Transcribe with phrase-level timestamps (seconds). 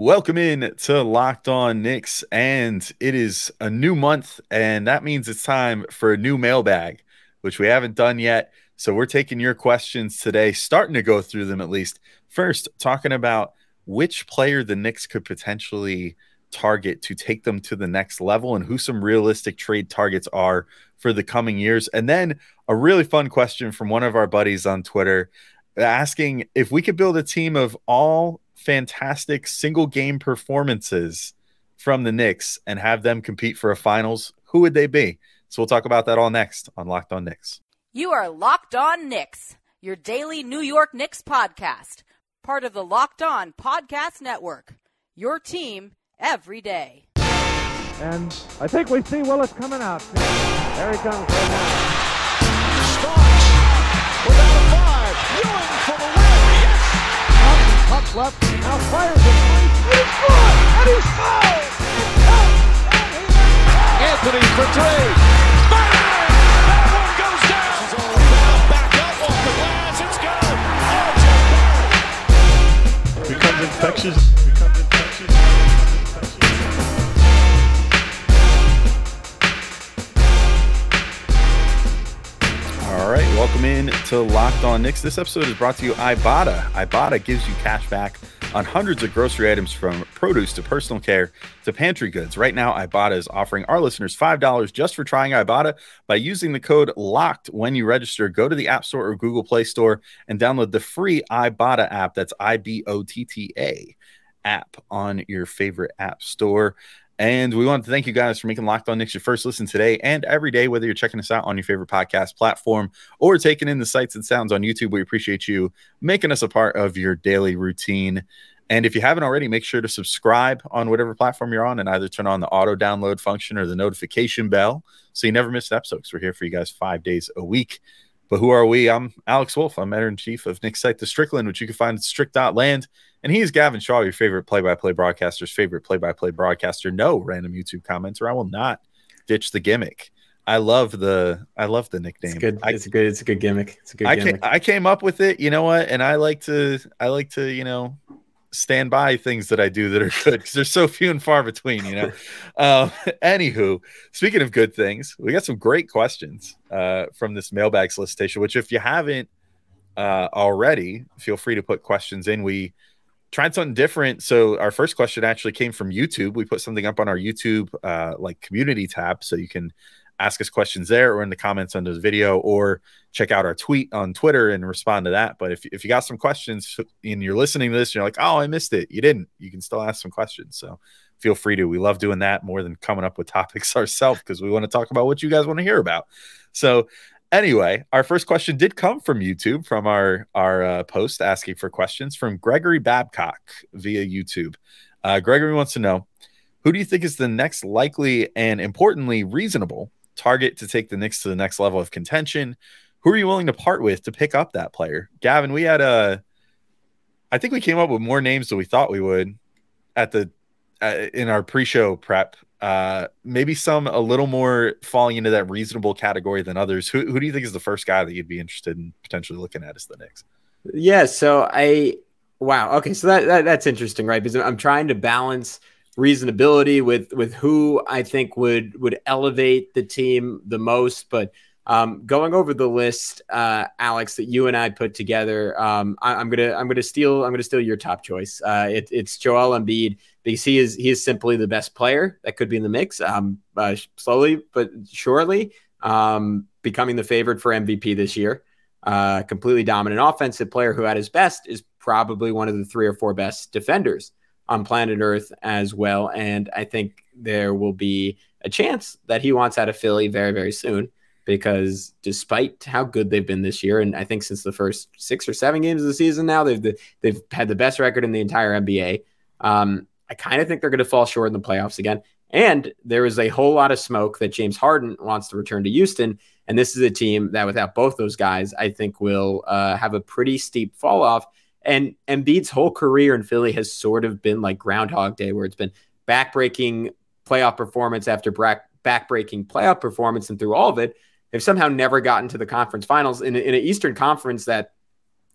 [0.00, 5.28] Welcome in to Locked On Knicks, and it is a new month, and that means
[5.28, 7.02] it's time for a new mailbag,
[7.40, 8.52] which we haven't done yet.
[8.76, 11.98] So we're taking your questions today, starting to go through them at least.
[12.28, 13.54] First, talking about
[13.86, 16.14] which player the Knicks could potentially
[16.52, 20.68] target to take them to the next level and who some realistic trade targets are
[20.98, 21.88] for the coming years.
[21.88, 22.38] And then
[22.68, 25.28] a really fun question from one of our buddies on Twitter
[25.76, 31.32] asking if we could build a team of all fantastic single game performances
[31.78, 35.18] from the Knicks and have them compete for a finals, who would they be?
[35.48, 37.62] So we'll talk about that all next on Locked On Knicks.
[37.94, 42.02] You are Locked On Knicks, your daily New York Knicks podcast,
[42.42, 44.74] part of the Locked On Podcast Network.
[45.16, 47.06] Your team every day.
[47.16, 48.26] And
[48.60, 50.02] I think we see Willis coming out.
[50.12, 51.88] There he comes right now.
[53.00, 53.48] Starks
[54.28, 55.16] without a five.
[55.40, 56.28] Ewing for the win.
[57.88, 59.24] Puck left, now fires it.
[59.24, 59.64] And
[59.96, 60.52] he's good!
[60.76, 61.72] And he's fouled!
[64.08, 65.08] Anthony for three.
[65.72, 65.88] Bang!
[66.68, 67.64] That one goes down.
[67.64, 69.96] This is all about back up off the glass.
[70.04, 70.56] It's good.
[70.84, 71.24] RJ
[73.16, 73.32] Barrett.
[73.32, 74.18] becomes infectious.
[74.44, 75.32] Becomes infectious.
[82.86, 85.00] All right, welcome in to Locked On Knicks.
[85.00, 86.70] This episode is brought to you by Ibotta.
[86.72, 88.18] Ibotta gives you cash back
[88.54, 91.32] on hundreds of grocery items from produce to personal care
[91.64, 92.36] to pantry goods.
[92.36, 95.74] Right now, Ibotta is offering our listeners $5 just for trying Ibotta
[96.06, 98.28] by using the code LOCKED when you register.
[98.28, 102.14] Go to the App Store or Google Play Store and download the free Ibotta app.
[102.14, 103.94] That's I B O T T A
[104.44, 106.74] app on your favorite app store.
[107.18, 109.66] And we want to thank you guys for making Locked On Knicks your first listen
[109.66, 113.38] today and every day, whether you're checking us out on your favorite podcast platform or
[113.38, 114.92] taking in the sights and sounds on YouTube.
[114.92, 118.22] We appreciate you making us a part of your daily routine.
[118.70, 121.88] And if you haven't already, make sure to subscribe on whatever platform you're on and
[121.88, 125.72] either turn on the auto download function or the notification bell so you never miss
[125.72, 127.80] an episode because we're here for you guys five days a week.
[128.28, 128.88] But who are we?
[128.90, 129.76] I'm Alex Wolf.
[129.78, 132.86] I'm editor in chief of Knicks site, The Strickland, which you can find at strick.land.
[133.22, 136.90] And he's Gavin Shaw, your favorite play by play broadcaster's favorite play by play broadcaster.
[136.90, 138.28] No random YouTube commenter.
[138.28, 138.80] I will not
[139.26, 140.10] ditch the gimmick.
[140.46, 142.32] I love the I love the nickname.
[142.32, 142.58] It's good.
[142.62, 143.06] I, it's a good.
[143.06, 143.78] It's a good gimmick.
[143.82, 144.42] It's a good I gimmick.
[144.42, 145.40] came, I came up with it.
[145.40, 145.88] You know what?
[145.88, 147.98] And I like to I like to you know
[148.50, 151.42] stand by things that I do that are good because they're so few and far
[151.42, 151.84] between.
[151.84, 152.12] You know.
[152.56, 152.88] uh,
[153.22, 153.80] anywho,
[154.12, 158.40] speaking of good things, we got some great questions uh, from this mailbag solicitation.
[158.40, 159.28] Which, if you haven't
[159.98, 162.42] uh, already, feel free to put questions in.
[162.42, 162.72] We
[163.30, 164.22] tried something different.
[164.22, 166.34] So our first question actually came from YouTube.
[166.34, 169.72] We put something up on our YouTube uh, like community tab, so you can
[170.20, 172.80] ask us questions there or in the comments under the video, or
[173.12, 175.36] check out our tweet on Twitter and respond to that.
[175.38, 178.18] But if if you got some questions and you're listening to this, and you're like,
[178.18, 178.90] oh, I missed it.
[178.90, 179.28] You didn't.
[179.38, 180.56] You can still ask some questions.
[180.56, 180.78] So
[181.18, 181.64] feel free to.
[181.66, 184.68] We love doing that more than coming up with topics ourselves because we want to
[184.68, 186.06] talk about what you guys want to hear about.
[186.52, 186.88] So
[187.32, 191.70] anyway, our first question did come from YouTube from our our uh, post asking for
[191.70, 193.40] questions from Gregory Babcock
[193.72, 194.56] via YouTube.
[195.04, 196.06] Uh, Gregory wants to know
[196.64, 200.96] who do you think is the next likely and importantly reasonable target to take the
[200.96, 202.56] Knicks to the next level of contention?
[203.00, 205.08] Who are you willing to part with to pick up that player?
[205.20, 206.22] Gavin, we had a,
[207.30, 209.38] I think we came up with more names than we thought we would
[209.94, 210.30] at the
[210.82, 215.94] uh, in our pre-show prep uh maybe some a little more falling into that reasonable
[215.94, 218.40] category than others who, who do you think is the first guy that you'd be
[218.40, 220.24] interested in potentially looking at as the Knicks
[220.74, 221.06] yeah.
[221.06, 221.96] So I.
[222.40, 222.76] Wow.
[222.76, 222.94] Okay.
[222.94, 224.22] So that, that that's interesting, right?
[224.22, 225.60] Because I'm trying to balance
[225.96, 231.32] reasonability with with who I think would would elevate the team the most, but.
[231.68, 236.18] Um, going over the list, uh, Alex, that you and I put together, um, I,
[236.18, 238.40] am gonna I'm gonna steal I'm gonna steal your top choice.
[238.42, 242.38] Uh, it, it's Joel Embiid because he is he is simply the best player that
[242.38, 243.02] could be in the mix.
[243.02, 245.52] Um, uh, slowly but surely,
[245.82, 248.44] um, becoming the favorite for MVP this year.
[248.82, 252.86] Uh, completely dominant offensive player who, at his best, is probably one of the three
[252.86, 254.12] or four best defenders
[254.48, 256.08] on planet Earth as well.
[256.14, 260.32] And I think there will be a chance that he wants out of Philly very
[260.32, 260.88] very soon
[261.28, 265.28] because despite how good they've been this year, and I think since the first six
[265.28, 268.20] or seven games of the season now, they've they've had the best record in the
[268.22, 269.02] entire NBA.
[269.38, 272.00] Um, I kind of think they're going to fall short in the playoffs again.
[272.30, 275.70] And there is a whole lot of smoke that James Harden wants to return to
[275.70, 276.18] Houston.
[276.46, 279.92] And this is a team that, without both those guys, I think will uh, have
[279.92, 281.26] a pretty steep fall off.
[281.60, 285.56] And Embiid's whole career in Philly has sort of been like Groundhog Day, where it's
[285.56, 285.72] been
[286.08, 286.94] backbreaking
[287.26, 290.30] playoff performance after backbreaking playoff performance.
[290.30, 290.96] And through all of it,
[291.30, 294.72] they've somehow never gotten to the conference finals in, in an Eastern Conference that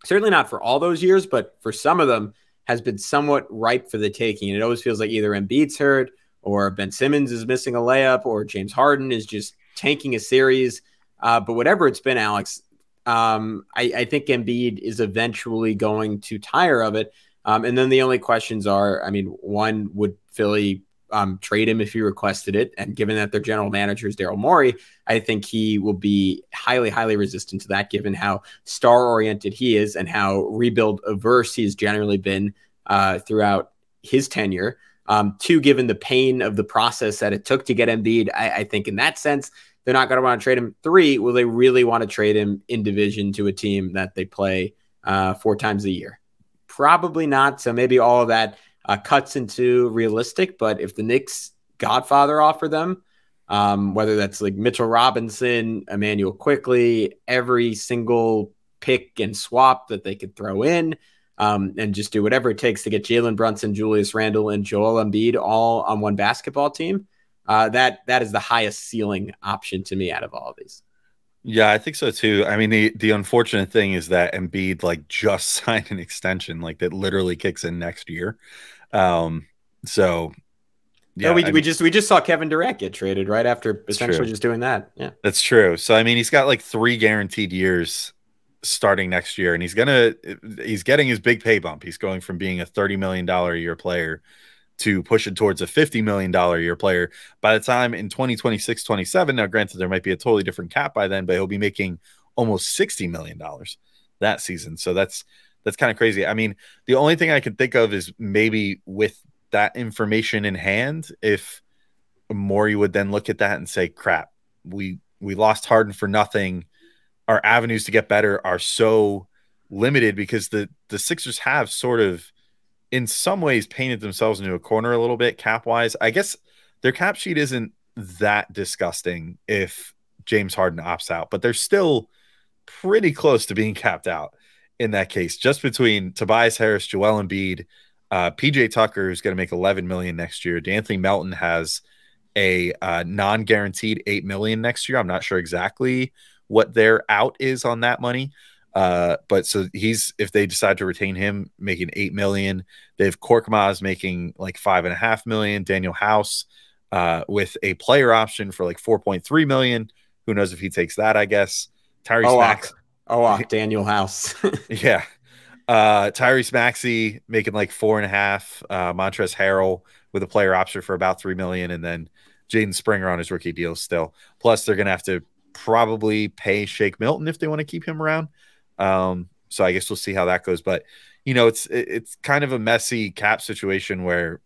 [0.06, 2.34] certainly not for all those years, but for some of them
[2.66, 4.50] has been somewhat ripe for the taking.
[4.50, 6.12] And it always feels like either Embiid's hurt
[6.42, 10.82] or Ben Simmons is missing a layup or James Harden is just tanking a series.
[11.22, 12.62] Uh, but whatever it's been, Alex,
[13.06, 17.14] um, I, I, think Embiid is eventually going to tire of it.
[17.44, 21.80] Um, and then the only questions are, I mean, one, would Philly um, trade him
[21.80, 22.74] if he requested it?
[22.78, 24.76] And given that their general manager is Daryl Morey,
[25.08, 29.78] I think he will be highly, highly resistant to that, given how star oriented he
[29.78, 32.54] is and how rebuild averse he's generally been
[32.88, 33.72] uh, throughout
[34.02, 34.78] his tenure.
[35.08, 38.50] Um, two, given the pain of the process that it took to get Embiid, I,
[38.50, 39.52] I think in that sense,
[39.84, 40.76] they're not going to want to trade him.
[40.82, 44.26] Three, will they really want to trade him in division to a team that they
[44.26, 46.20] play uh, four times a year?
[46.68, 47.62] Probably not.
[47.62, 50.58] So maybe all of that uh, cuts into realistic.
[50.58, 53.04] But if the Knicks Godfather offer them,
[53.48, 60.16] um, whether that's like Mitchell Robinson, Immanuel Quickley, every single pick and swap that they
[60.16, 60.96] could throw in,
[61.38, 65.04] um, and just do whatever it takes to get Jalen Brunson, Julius Randle, and Joel
[65.04, 67.08] Embiid all on one basketball team.
[67.46, 70.82] Uh, that that is the highest ceiling option to me out of all of these.
[71.44, 72.46] Yeah, I think so too.
[72.48, 76.80] I mean, the the unfortunate thing is that Embiid like just signed an extension, like
[76.80, 78.38] that literally kicks in next year.
[78.92, 79.48] Um,
[79.86, 80.32] so
[81.16, 84.26] yeah, no, we, we just we just saw Kevin Durant get traded right after essentially
[84.26, 84.32] true.
[84.32, 84.92] just doing that.
[84.96, 85.78] Yeah, that's true.
[85.78, 88.14] So I mean, he's got like three guaranteed years
[88.64, 90.16] starting next year, and he's gonna
[90.64, 91.84] he's getting his big pay bump.
[91.84, 94.22] He's going from being a thirty million dollar a year player
[94.84, 97.12] to push it towards a fifty million dollar a year player.
[97.42, 100.94] By the time in 2026, 27, now granted there might be a totally different cap
[100.94, 102.00] by then, but he'll be making
[102.36, 103.78] almost sixty million dollars
[104.20, 104.78] that season.
[104.78, 105.26] So that's
[105.64, 106.26] that's kind of crazy.
[106.26, 109.20] I mean, the only thing I can think of is maybe with
[109.52, 111.62] that information in hand, if
[112.32, 114.30] Morey would then look at that and say, "Crap,
[114.64, 116.66] we we lost Harden for nothing."
[117.28, 119.28] our avenues to get better are so
[119.70, 122.32] limited because the the Sixers have sort of
[122.94, 125.96] in some ways painted themselves into a corner a little bit cap wise.
[126.00, 126.38] I guess
[126.84, 129.96] their cap sheet isn't that disgusting if
[130.26, 132.12] James Harden opts out, but they're still
[132.68, 134.36] pretty close to being capped out
[134.78, 137.66] in that case, just between Tobias Harris, Joel Embiid,
[138.12, 140.62] uh, PJ Tucker, who's going to make 11 million next year.
[140.62, 141.82] De'Anthony Melton has
[142.36, 145.00] a uh, non-guaranteed 8 million next year.
[145.00, 146.14] I'm not sure exactly
[146.46, 148.34] what their out is on that money.
[148.76, 152.64] Uh, but so he's if they decide to retain him, making eight million.
[152.98, 155.64] They have Korkmaz making like five and a half million.
[155.64, 156.46] Daniel House
[156.92, 159.92] uh, with a player option for like four point three million.
[160.26, 161.16] Who knows if he takes that?
[161.16, 161.68] I guess
[162.04, 162.74] Tyrese oh, Max.
[163.08, 164.34] Oh, Danuel House.
[164.70, 165.04] yeah.
[165.68, 168.64] Uh, Tyrese Maxey making like four and a half.
[168.70, 169.82] Uh, Montrezl Harrell
[170.14, 172.10] with a player option for about three million, and then
[172.52, 174.14] Jaden Springer on his rookie deal still.
[174.40, 175.22] Plus, they're gonna have to
[175.54, 178.28] probably pay Shake Milton if they want to keep him around.
[178.78, 180.62] Um, so I guess we'll see how that goes.
[180.62, 180.84] But
[181.26, 184.42] you know, it's it's kind of a messy cap situation where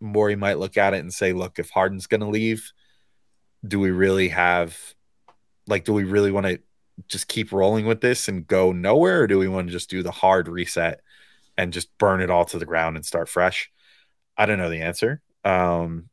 [0.00, 2.72] Morey might look at it and say, "Look, if Harden's going to leave,
[3.66, 4.78] do we really have
[5.66, 6.60] like do we really want to
[7.08, 10.02] just keep rolling with this and go nowhere, or do we want to just do
[10.02, 11.00] the hard reset
[11.56, 13.70] and just burn it all to the ground and start fresh?"
[14.36, 15.20] I don't know the answer.
[15.44, 16.08] Um,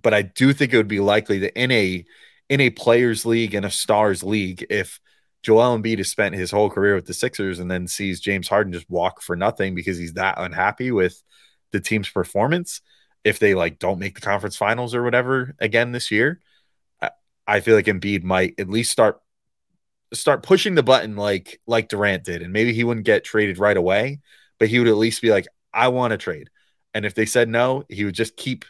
[0.00, 2.04] but I do think it would be likely that in a
[2.48, 5.00] in a players league and a stars league if
[5.42, 8.72] Joel Embiid has spent his whole career with the Sixers and then sees James Harden
[8.72, 11.22] just walk for nothing because he's that unhappy with
[11.70, 12.80] the team's performance.
[13.22, 16.40] If they like don't make the conference finals or whatever again this year,
[17.46, 19.20] I feel like Embiid might at least start
[20.12, 23.76] start pushing the button like like Durant did, and maybe he wouldn't get traded right
[23.76, 24.20] away,
[24.58, 26.50] but he would at least be like, I want to trade.
[26.94, 28.64] And if they said no, he would just keep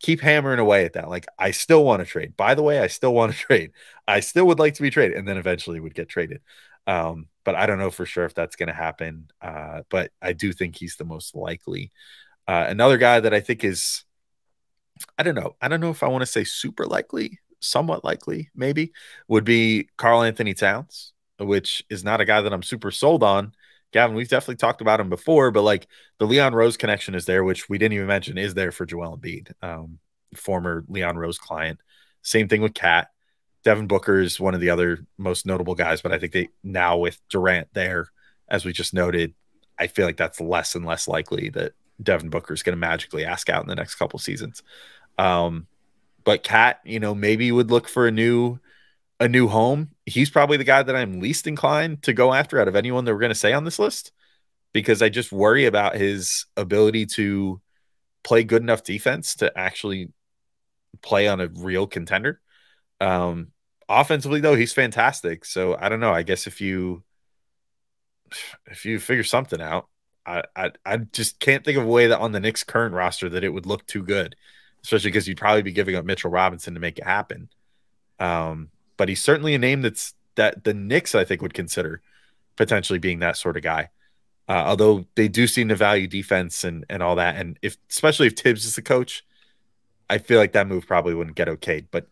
[0.00, 1.08] keep hammering away at that.
[1.08, 2.36] Like, I still want to trade.
[2.36, 3.72] By the way, I still want to trade.
[4.08, 6.40] I still would like to be traded, and then eventually would get traded.
[6.86, 9.30] Um, but I don't know for sure if that's going to happen.
[9.40, 11.92] Uh, but I do think he's the most likely.
[12.48, 14.04] Uh, another guy that I think is,
[15.16, 15.56] I don't know.
[15.60, 18.92] I don't know if I want to say super likely, somewhat likely, maybe,
[19.28, 23.52] would be Karl-Anthony Towns, which is not a guy that I'm super sold on.
[23.92, 27.42] Gavin, we've definitely talked about him before, but like the Leon Rose connection is there,
[27.42, 29.98] which we didn't even mention is there for Joel Embiid, um,
[30.34, 31.80] former Leon Rose client.
[32.22, 33.08] Same thing with KAT.
[33.64, 36.96] Devin Booker is one of the other most notable guys, but I think they now
[36.98, 38.08] with Durant there,
[38.48, 39.34] as we just noted,
[39.78, 43.24] I feel like that's less and less likely that Devin Booker is going to magically
[43.24, 44.62] ask out in the next couple seasons.
[45.18, 45.66] Um,
[46.24, 48.58] but KAT, you know, maybe would look for a new
[49.18, 52.68] a new home, he's probably the guy that I'm least inclined to go after out
[52.68, 54.12] of anyone that we're going to say on this list
[54.72, 57.60] because I just worry about his ability to
[58.22, 60.12] play good enough defense to actually
[61.02, 62.40] play on a real contender.
[63.00, 63.48] Um,
[63.88, 65.44] offensively though, he's fantastic.
[65.44, 66.12] So I don't know.
[66.12, 67.02] I guess if you
[68.66, 69.88] if you figure something out,
[70.26, 73.28] I, I I just can't think of a way that on the Knicks current roster
[73.30, 74.36] that it would look too good,
[74.84, 77.48] especially because you'd probably be giving up Mitchell Robinson to make it happen.
[78.18, 78.68] Um,
[79.00, 82.02] but he's certainly a name that's that the Knicks I think would consider
[82.56, 83.88] potentially being that sort of guy.
[84.46, 88.26] Uh, although they do seem to value defense and and all that, and if especially
[88.26, 89.24] if Tibbs is the coach,
[90.10, 91.86] I feel like that move probably wouldn't get okayed.
[91.90, 92.08] But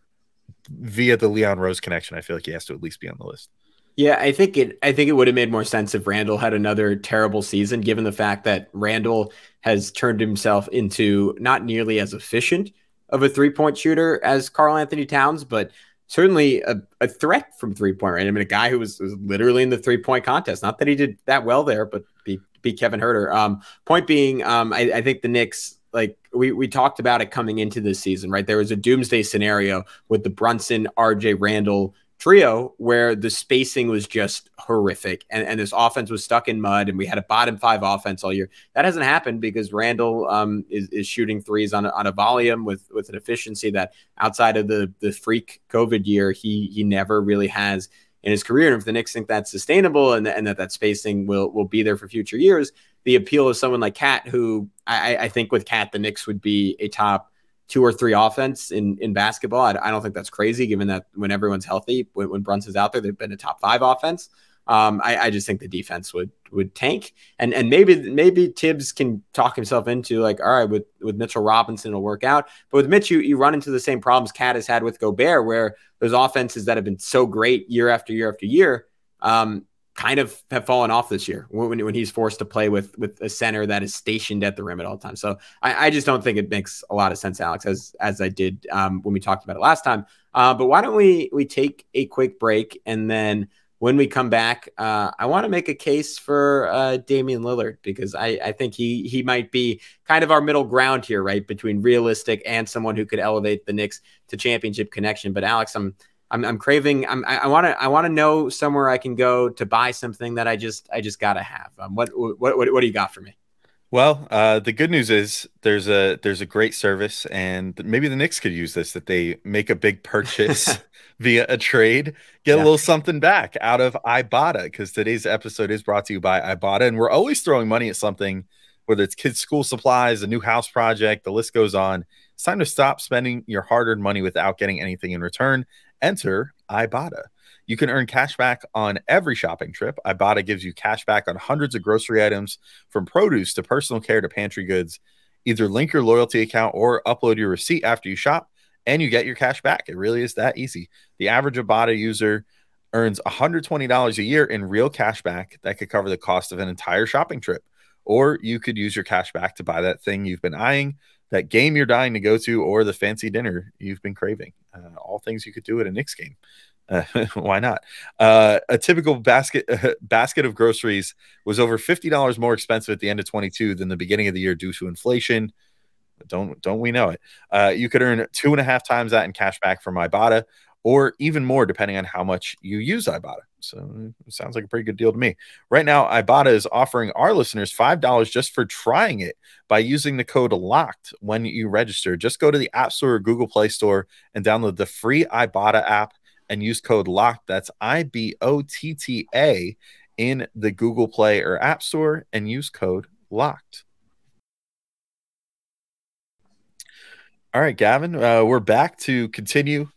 [0.67, 3.17] via the Leon Rose connection, I feel like he has to at least be on
[3.19, 3.51] the list.
[3.95, 4.79] Yeah, I think it.
[4.81, 8.03] I think it would have made more sense if Randle had another terrible season, given
[8.03, 9.31] the fact that Randle
[9.61, 12.71] has turned himself into not nearly as efficient
[13.09, 15.69] of a three point shooter as Karl-Anthony Towns, but
[16.09, 18.27] certainly a, a threat from three point range.
[18.27, 20.61] I mean, a guy who was, was literally in the three point contest.
[20.61, 23.33] Not that he did that well there, but beat, beat Kevin Huerter.
[23.33, 27.31] Um, point being, um, I, I think the Knicks like we we talked about it
[27.31, 28.45] coming into this season, right?
[28.45, 34.05] There was a doomsday scenario with the Brunson, RJ Randle trio where the spacing was
[34.05, 37.57] just horrific and, and this offense was stuck in mud and we had a bottom
[37.57, 38.49] five offense all year.
[38.75, 42.65] That hasn't happened because Randle um, is, is shooting threes on a, on a volume
[42.65, 47.21] with with an efficiency that outside of the the freak COVID year he he never
[47.21, 47.89] really has
[48.21, 48.73] in his career.
[48.73, 51.83] And if the Knicks think that's sustainable and, and that that spacing will will be
[51.83, 52.73] there for future years,
[53.05, 56.41] the appeal of someone like KAT, who I, I think with KAT the Knicks would
[56.41, 57.31] be a top
[57.69, 59.61] two or three offense in in basketball.
[59.61, 62.91] I, I, don't think that's crazy, given that when everyone's healthy, when, when Brunson's out
[62.91, 64.29] there, they've been a top five offense.
[64.67, 68.91] Um, I, I, just think the defense would would tank, and and maybe maybe Tibbs
[68.91, 72.77] can talk himself into like, all right, with with Mitchell Robinson it'll work out, but
[72.77, 75.75] with Mitch, you you run into the same problems KAT has had with Gobert, where
[75.99, 78.85] those offenses that have been so great year after year after year,
[79.21, 79.65] um,
[79.99, 83.19] kind of have fallen off this year when, when he's forced to play with with
[83.19, 85.19] a center that is stationed at the rim at all times.
[85.19, 88.21] So I, I just don't think it makes a lot of sense, Alex, as as
[88.21, 90.05] I did um, when we talked about it last time.
[90.33, 94.29] Uh, but why don't we we take a quick break and then when we come
[94.29, 98.51] back, uh, I want to make a case for uh, Damian Lillard because I, I
[98.53, 102.69] think he he might be kind of our middle ground here, right, between realistic and
[102.69, 105.33] someone who could elevate the Knicks to championship connection.
[105.33, 105.95] But Alex, I'm
[106.31, 107.07] I'm, I'm craving.
[107.07, 107.81] I'm, I want to.
[107.81, 110.87] I want to know somewhere I can go to buy something that I just.
[110.93, 111.71] I just gotta have.
[111.79, 113.35] Um, what, what, what, what do you got for me?
[113.91, 118.15] Well, uh, the good news is there's a there's a great service, and maybe the
[118.15, 118.93] Knicks could use this.
[118.93, 120.77] That they make a big purchase
[121.19, 122.55] via a trade, get yeah.
[122.55, 124.63] a little something back out of Ibotta.
[124.65, 127.95] Because today's episode is brought to you by Ibotta, and we're always throwing money at
[127.95, 128.45] something,
[128.85, 132.05] whether it's kids' school supplies, a new house project, the list goes on.
[132.35, 135.65] It's time to stop spending your hard-earned money without getting anything in return
[136.01, 137.23] enter Ibotta.
[137.65, 139.99] You can earn cash back on every shopping trip.
[140.05, 142.57] Ibotta gives you cash back on hundreds of grocery items
[142.89, 144.99] from produce to personal care to pantry goods.
[145.45, 148.49] Either link your loyalty account or upload your receipt after you shop
[148.85, 149.83] and you get your cash back.
[149.87, 150.89] It really is that easy.
[151.19, 152.45] The average Ibotta user
[152.93, 156.69] earns $120 a year in real cash back that could cover the cost of an
[156.69, 157.63] entire shopping trip.
[158.03, 160.97] Or you could use your cash back to buy that thing you've been eyeing
[161.31, 164.53] that game you're dying to go to or the fancy dinner you've been craving.
[164.73, 166.35] Uh, all things you could do at a Knicks game.
[166.89, 167.83] Uh, why not?
[168.19, 169.65] Uh, a typical basket
[170.01, 173.87] basket of groceries was over fifty dollars more expensive at the end of 22 than
[173.87, 175.51] the beginning of the year due to inflation.
[176.27, 177.21] Don't don't we know it?
[177.51, 180.43] Uh, you could earn two and a half times that in cash back from Ibotta,
[180.83, 183.48] or even more depending on how much you use Ibotta.
[183.61, 185.35] So it sounds like a pretty good deal to me.
[185.69, 189.37] Right now, Ibotta is offering our listeners $5 just for trying it
[189.67, 192.15] by using the code LOCKED when you register.
[192.15, 195.87] Just go to the App Store or Google Play Store and download the free Ibotta
[195.87, 196.13] app
[196.49, 197.41] and use code LOCKED.
[197.47, 199.77] That's I B O T T A
[200.17, 203.83] in the Google Play or App Store and use code LOCKED.
[207.51, 209.89] All right, Gavin, uh, we're back to continue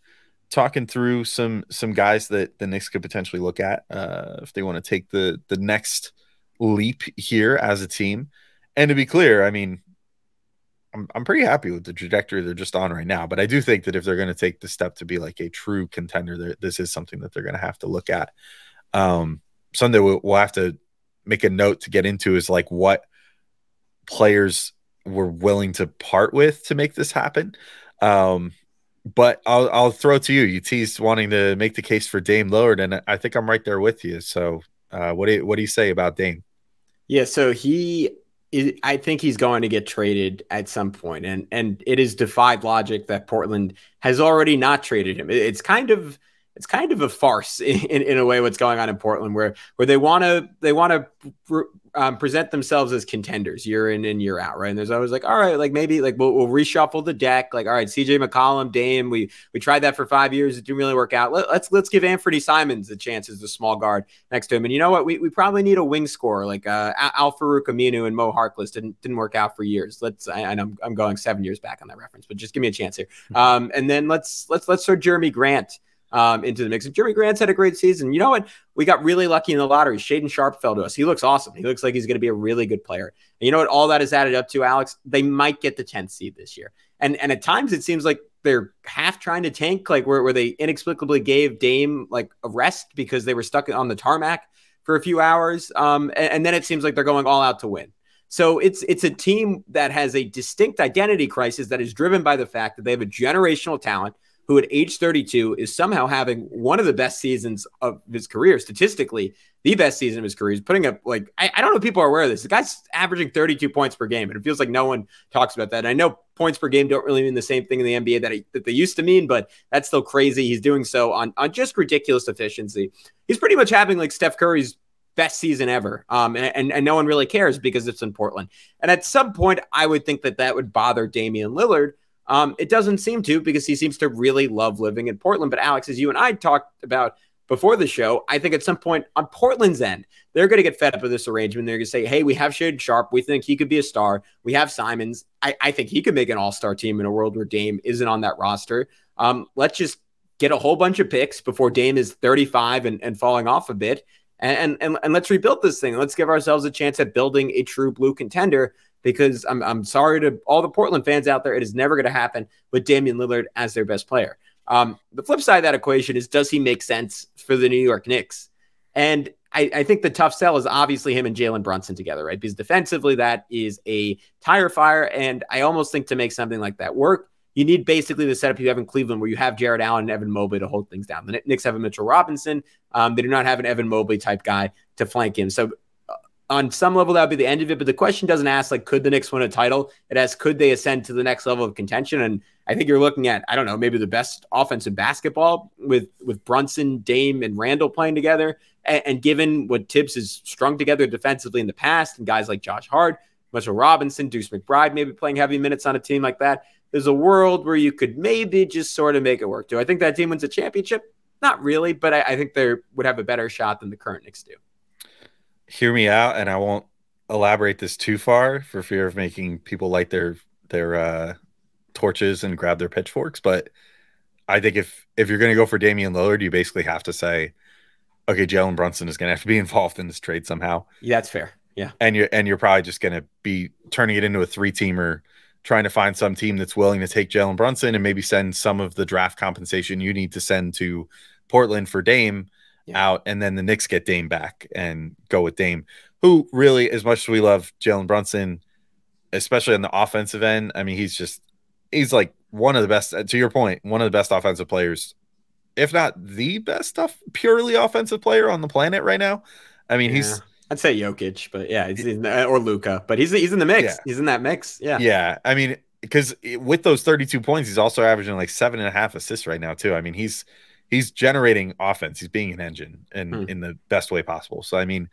[0.53, 4.63] talking through some some guys that the Knicks could potentially look at uh, if they
[4.63, 6.13] want to take the the next
[6.61, 8.29] leap here as a team.
[8.77, 9.83] And to be clear, I mean,
[10.95, 13.27] I'm I'm pretty happy with the trajectory they're just on right now.
[13.27, 15.41] But I do think that if they're going to take the step to be like
[15.41, 18.33] a true contender, this is something that they're going to have to look at.
[18.93, 19.41] Um,
[19.75, 20.77] Sunday we'll, we'll have to
[21.25, 23.05] make a note to get into is like what
[24.07, 24.73] players
[25.07, 27.55] were willing to part with to make this happen.
[28.03, 28.53] Um,
[29.05, 30.43] but I'll I'll throw it to you.
[30.43, 33.65] You teased wanting to make the case for Dame Lillard, and I think I'm right
[33.65, 34.21] there with you.
[34.21, 36.45] So, uh, what do you, what do you say about Dame?
[37.09, 38.11] Yeah, so he,
[38.83, 42.65] I think he's going to get traded at some point, and and it is defied
[42.65, 45.31] logic that Portland has already not traded him.
[45.31, 46.19] It's kind of
[46.55, 49.35] it's kind of a farce in, in, in a way what's going on in Portland
[49.35, 54.05] where where they want to they want to um, present themselves as contenders year in
[54.07, 54.71] and year out, right?
[54.71, 57.53] And there's always like, all right, like maybe like we'll, we'll reshuffle the deck.
[57.53, 60.79] Like, all right, CJ McCollum, Dame, we we tried that for five years, it didn't
[60.79, 61.33] really work out.
[61.33, 64.57] Let, us let's, let's give Anfernee Simons a chance as the small guard next to
[64.57, 64.65] him.
[64.65, 65.05] And you know what?
[65.05, 69.01] We, we probably need a wing scorer like uh, Al-Farouq Aminu and Mo Harkless didn't
[69.03, 70.01] didn't work out for years.
[70.01, 72.63] Let's I, know I'm, I'm going seven years back on that reference, but just give
[72.63, 73.09] me a chance here.
[73.29, 73.37] Hmm.
[73.37, 75.79] Um, and then let's let's let's throw Jerami Grant
[76.13, 76.87] um, into the mix.
[76.87, 78.13] And Jerami Grant's had a great season.
[78.13, 78.49] You know what?
[78.75, 79.97] We got really lucky in the lottery.
[79.97, 80.95] Shaedon Sharpe fell to us.
[80.95, 81.55] He looks awesome.
[81.55, 83.13] He looks like he's going to be a really good player.
[83.41, 83.69] And you know what?
[83.69, 84.97] All that is added up to, Alex.
[85.05, 86.73] They might get the 10th seed this year.
[87.01, 90.33] And and at times it seems like they're half trying to tank, like where, where
[90.33, 94.49] they inexplicably gave Dame like a rest because they were stuck on the tarmac
[94.83, 95.71] for a few hours.
[95.77, 97.93] Um, and, and then it seems like they're going all out to win.
[98.29, 102.37] So it's it's a team that has a distinct identity crisis that is driven by
[102.37, 106.41] the fact that they have a generational talent who at age 32 is somehow having
[106.51, 110.53] one of the best seasons of his career, statistically, the best season of his career.
[110.53, 112.43] He's putting up like I, I, don't know if people are aware of this.
[112.43, 115.71] The guy's averaging 32 points per game, and it feels like no one talks about
[115.71, 115.79] that.
[115.79, 118.23] And I know points per game don't really mean the same thing in the NBA
[118.23, 120.49] that, that they used to mean, but that's still crazy.
[120.49, 122.91] He's doing so on on just ridiculous efficiency.
[123.29, 124.77] He's pretty much having like Steph Curry's
[125.15, 126.05] best season ever.
[126.09, 128.49] Um, and, and, and no one really cares because it's in Portland.
[128.81, 131.93] And at some point, I would think that that would bother Damian Lillard
[132.33, 135.51] um, it doesn't seem to because he seems to really love living in Portland.
[135.51, 138.79] But Alex, as you and I talked about before the show, I think at some
[138.79, 141.67] point on Portland's end, they're going to get fed up with this arrangement.
[141.67, 143.13] They're going to say, hey, we have Shaedon Sharpe.
[143.13, 144.23] We think he could be a star.
[144.45, 145.27] We have Simons.
[145.43, 147.81] I, I think he could make an all star team in a world where Dame
[147.85, 148.89] isn't on that roster.
[149.19, 149.99] Um, let's just
[150.39, 153.75] get a whole bunch of picks before Dame is 35 and, and falling off a
[153.75, 154.07] bit.
[154.39, 155.99] And, and, and let's rebuild this thing.
[155.99, 160.21] Let's give ourselves a chance at building a true blue contender because I'm, I'm sorry
[160.21, 161.55] to all the Portland fans out there.
[161.55, 164.39] It is never going to happen with Damian Lillard as their best player.
[164.69, 167.77] Um, the flip side of that equation is does he make sense for the New
[167.83, 168.49] York Knicks?
[168.95, 172.41] And I, I think the tough sell is obviously him and Jalen Brunson together, right?
[172.41, 175.05] Because defensively, that is a tire fire.
[175.05, 178.59] And I almost think to make something like that work, you need basically the setup
[178.61, 181.07] you have in Cleveland where you have Jarrett Allen and Evan Mobley to hold things
[181.07, 181.27] down.
[181.27, 182.65] The Knicks have a Mitchell Robinson.
[182.93, 185.51] Um, they do not have an Evan Mobley type guy to flank him.
[185.51, 185.73] So
[186.53, 187.79] on some level that would be the end of it.
[187.79, 189.91] But the question doesn't ask like could the Knicks win a title?
[190.11, 192.21] It asks could they ascend to the next level of contention?
[192.21, 196.09] And I think you're looking at I don't know maybe the best offensive basketball with
[196.25, 198.59] with Brunson, Dame, and Randle playing together.
[198.85, 202.61] And, and given what Tibbs has strung together defensively in the past, and guys like
[202.61, 203.19] Josh Hart,
[203.53, 206.65] Mitchell Robinson, Deuce McBride, maybe playing heavy minutes on a team like that.
[206.91, 209.69] There's a world where you could maybe just sort of make it work.
[209.69, 211.15] Do I think that team wins a championship?
[211.41, 214.25] Not really, but I, I think they would have a better shot than the current
[214.25, 214.53] Knicks do
[215.73, 216.85] hear me out, and I won't
[217.31, 220.37] elaborate this too far for fear of making people light their
[220.69, 221.35] their uh,
[221.95, 223.41] torches and grab their pitchforks.
[223.41, 223.71] But
[224.49, 227.13] I think if if you're going to go for Damian Lillard, you basically have to
[227.13, 227.55] say,
[228.29, 230.85] okay, Jalen Brunson is going to have to be involved in this trade somehow.
[231.01, 231.53] Yeah, that's fair.
[231.75, 234.73] Yeah, and you're and you're probably just going to be turning it into a three
[234.73, 235.23] teamer,
[235.65, 238.79] trying to find some team that's willing to take Jalen Brunson and maybe send some
[238.79, 241.09] of the draft compensation you need to send to
[241.49, 242.49] Portland for Dame
[242.87, 243.09] yeah.
[243.09, 245.87] out, and then the Knicks get Dame back and go with Dame,
[246.21, 248.63] who really, as much as we love Jalen Brunson,
[249.33, 251.43] especially on the offensive end, I mean, he's just
[251.91, 253.15] he's like one of the best.
[253.27, 255.15] To your point, one of the best offensive players,
[255.77, 259.43] if not the best stuff, purely offensive player on the planet right now.
[259.89, 260.17] I mean, yeah.
[260.17, 260.43] he's.
[260.71, 263.83] I'd say Jokic, but yeah, or Luka, but he's he's in the mix.
[263.83, 263.97] Yeah.
[264.07, 264.79] He's in that mix.
[264.81, 264.99] Yeah.
[265.01, 265.39] Yeah.
[265.45, 269.15] I mean, because with those 32 points, he's also averaging like seven and a half
[269.15, 269.95] assists right now, too.
[269.95, 270.45] I mean, he's
[270.93, 272.21] he's generating offense.
[272.21, 273.45] He's being an engine and hmm.
[273.49, 274.63] in the best way possible.
[274.63, 275.09] So I mean,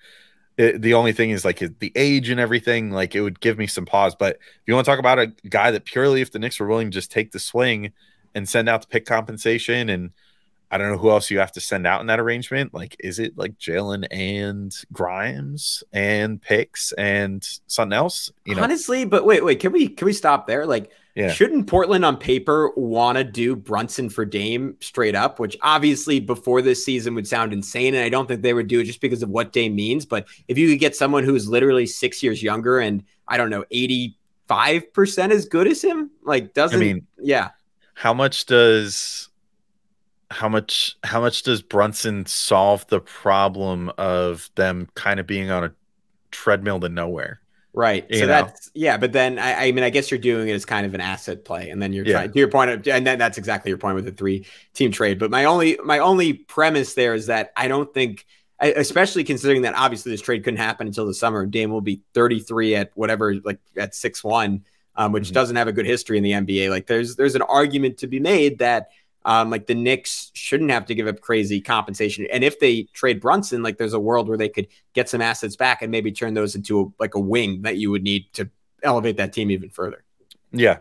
[0.57, 2.91] it, the only thing is like the age and everything.
[2.91, 4.13] Like it would give me some pause.
[4.13, 6.67] But if you want to talk about a guy that purely, if the Knicks were
[6.67, 7.93] willing to just take the swing
[8.35, 10.11] and send out the pick compensation and
[10.69, 12.75] I don't know who else you have to send out in that arrangement.
[12.75, 18.31] Like, is it like Jalen and Grimes and picks and something else?
[18.45, 20.67] You know, honestly, but wait, wait, can we can we stop there?
[20.67, 21.33] Like, yeah.
[21.33, 26.61] Shouldn't Portland on paper want to do Brunson for Dame straight up, which obviously before
[26.61, 27.93] this season would sound insane.
[27.93, 30.05] And I don't think they would do it just because of what Dame means.
[30.05, 33.65] But if you could get someone who's literally six years younger and I don't know,
[33.69, 34.15] 85%
[35.31, 37.49] as good as him, like doesn't, I mean, yeah.
[37.95, 39.27] How much does,
[40.31, 45.65] how much, how much does Brunson solve the problem of them kind of being on
[45.65, 45.73] a
[46.31, 47.41] treadmill to nowhere?
[47.73, 48.05] Right.
[48.11, 48.25] so know?
[48.25, 50.95] that's yeah, but then I, I, mean I guess you're doing it as kind of
[50.95, 52.13] an asset play, and then you're yeah.
[52.13, 54.91] trying to your point of, and then that's exactly your point with the three team
[54.91, 55.19] trade.
[55.19, 58.25] But my only my only premise there is that I don't think
[58.59, 61.45] especially considering that obviously this trade couldn't happen until the summer.
[61.45, 65.33] Dame will be 33 at whatever, like at six one, um, which mm-hmm.
[65.33, 66.69] doesn't have a good history in the NBA.
[66.69, 68.89] Like there's there's an argument to be made that
[69.25, 72.27] um, like the Knicks shouldn't have to give up crazy compensation.
[72.31, 75.55] And if they trade Brunson, like there's a world where they could get some assets
[75.55, 78.49] back and maybe turn those into a, like a wing that you would need to
[78.83, 80.03] elevate that team even further.
[80.51, 80.77] Yeah.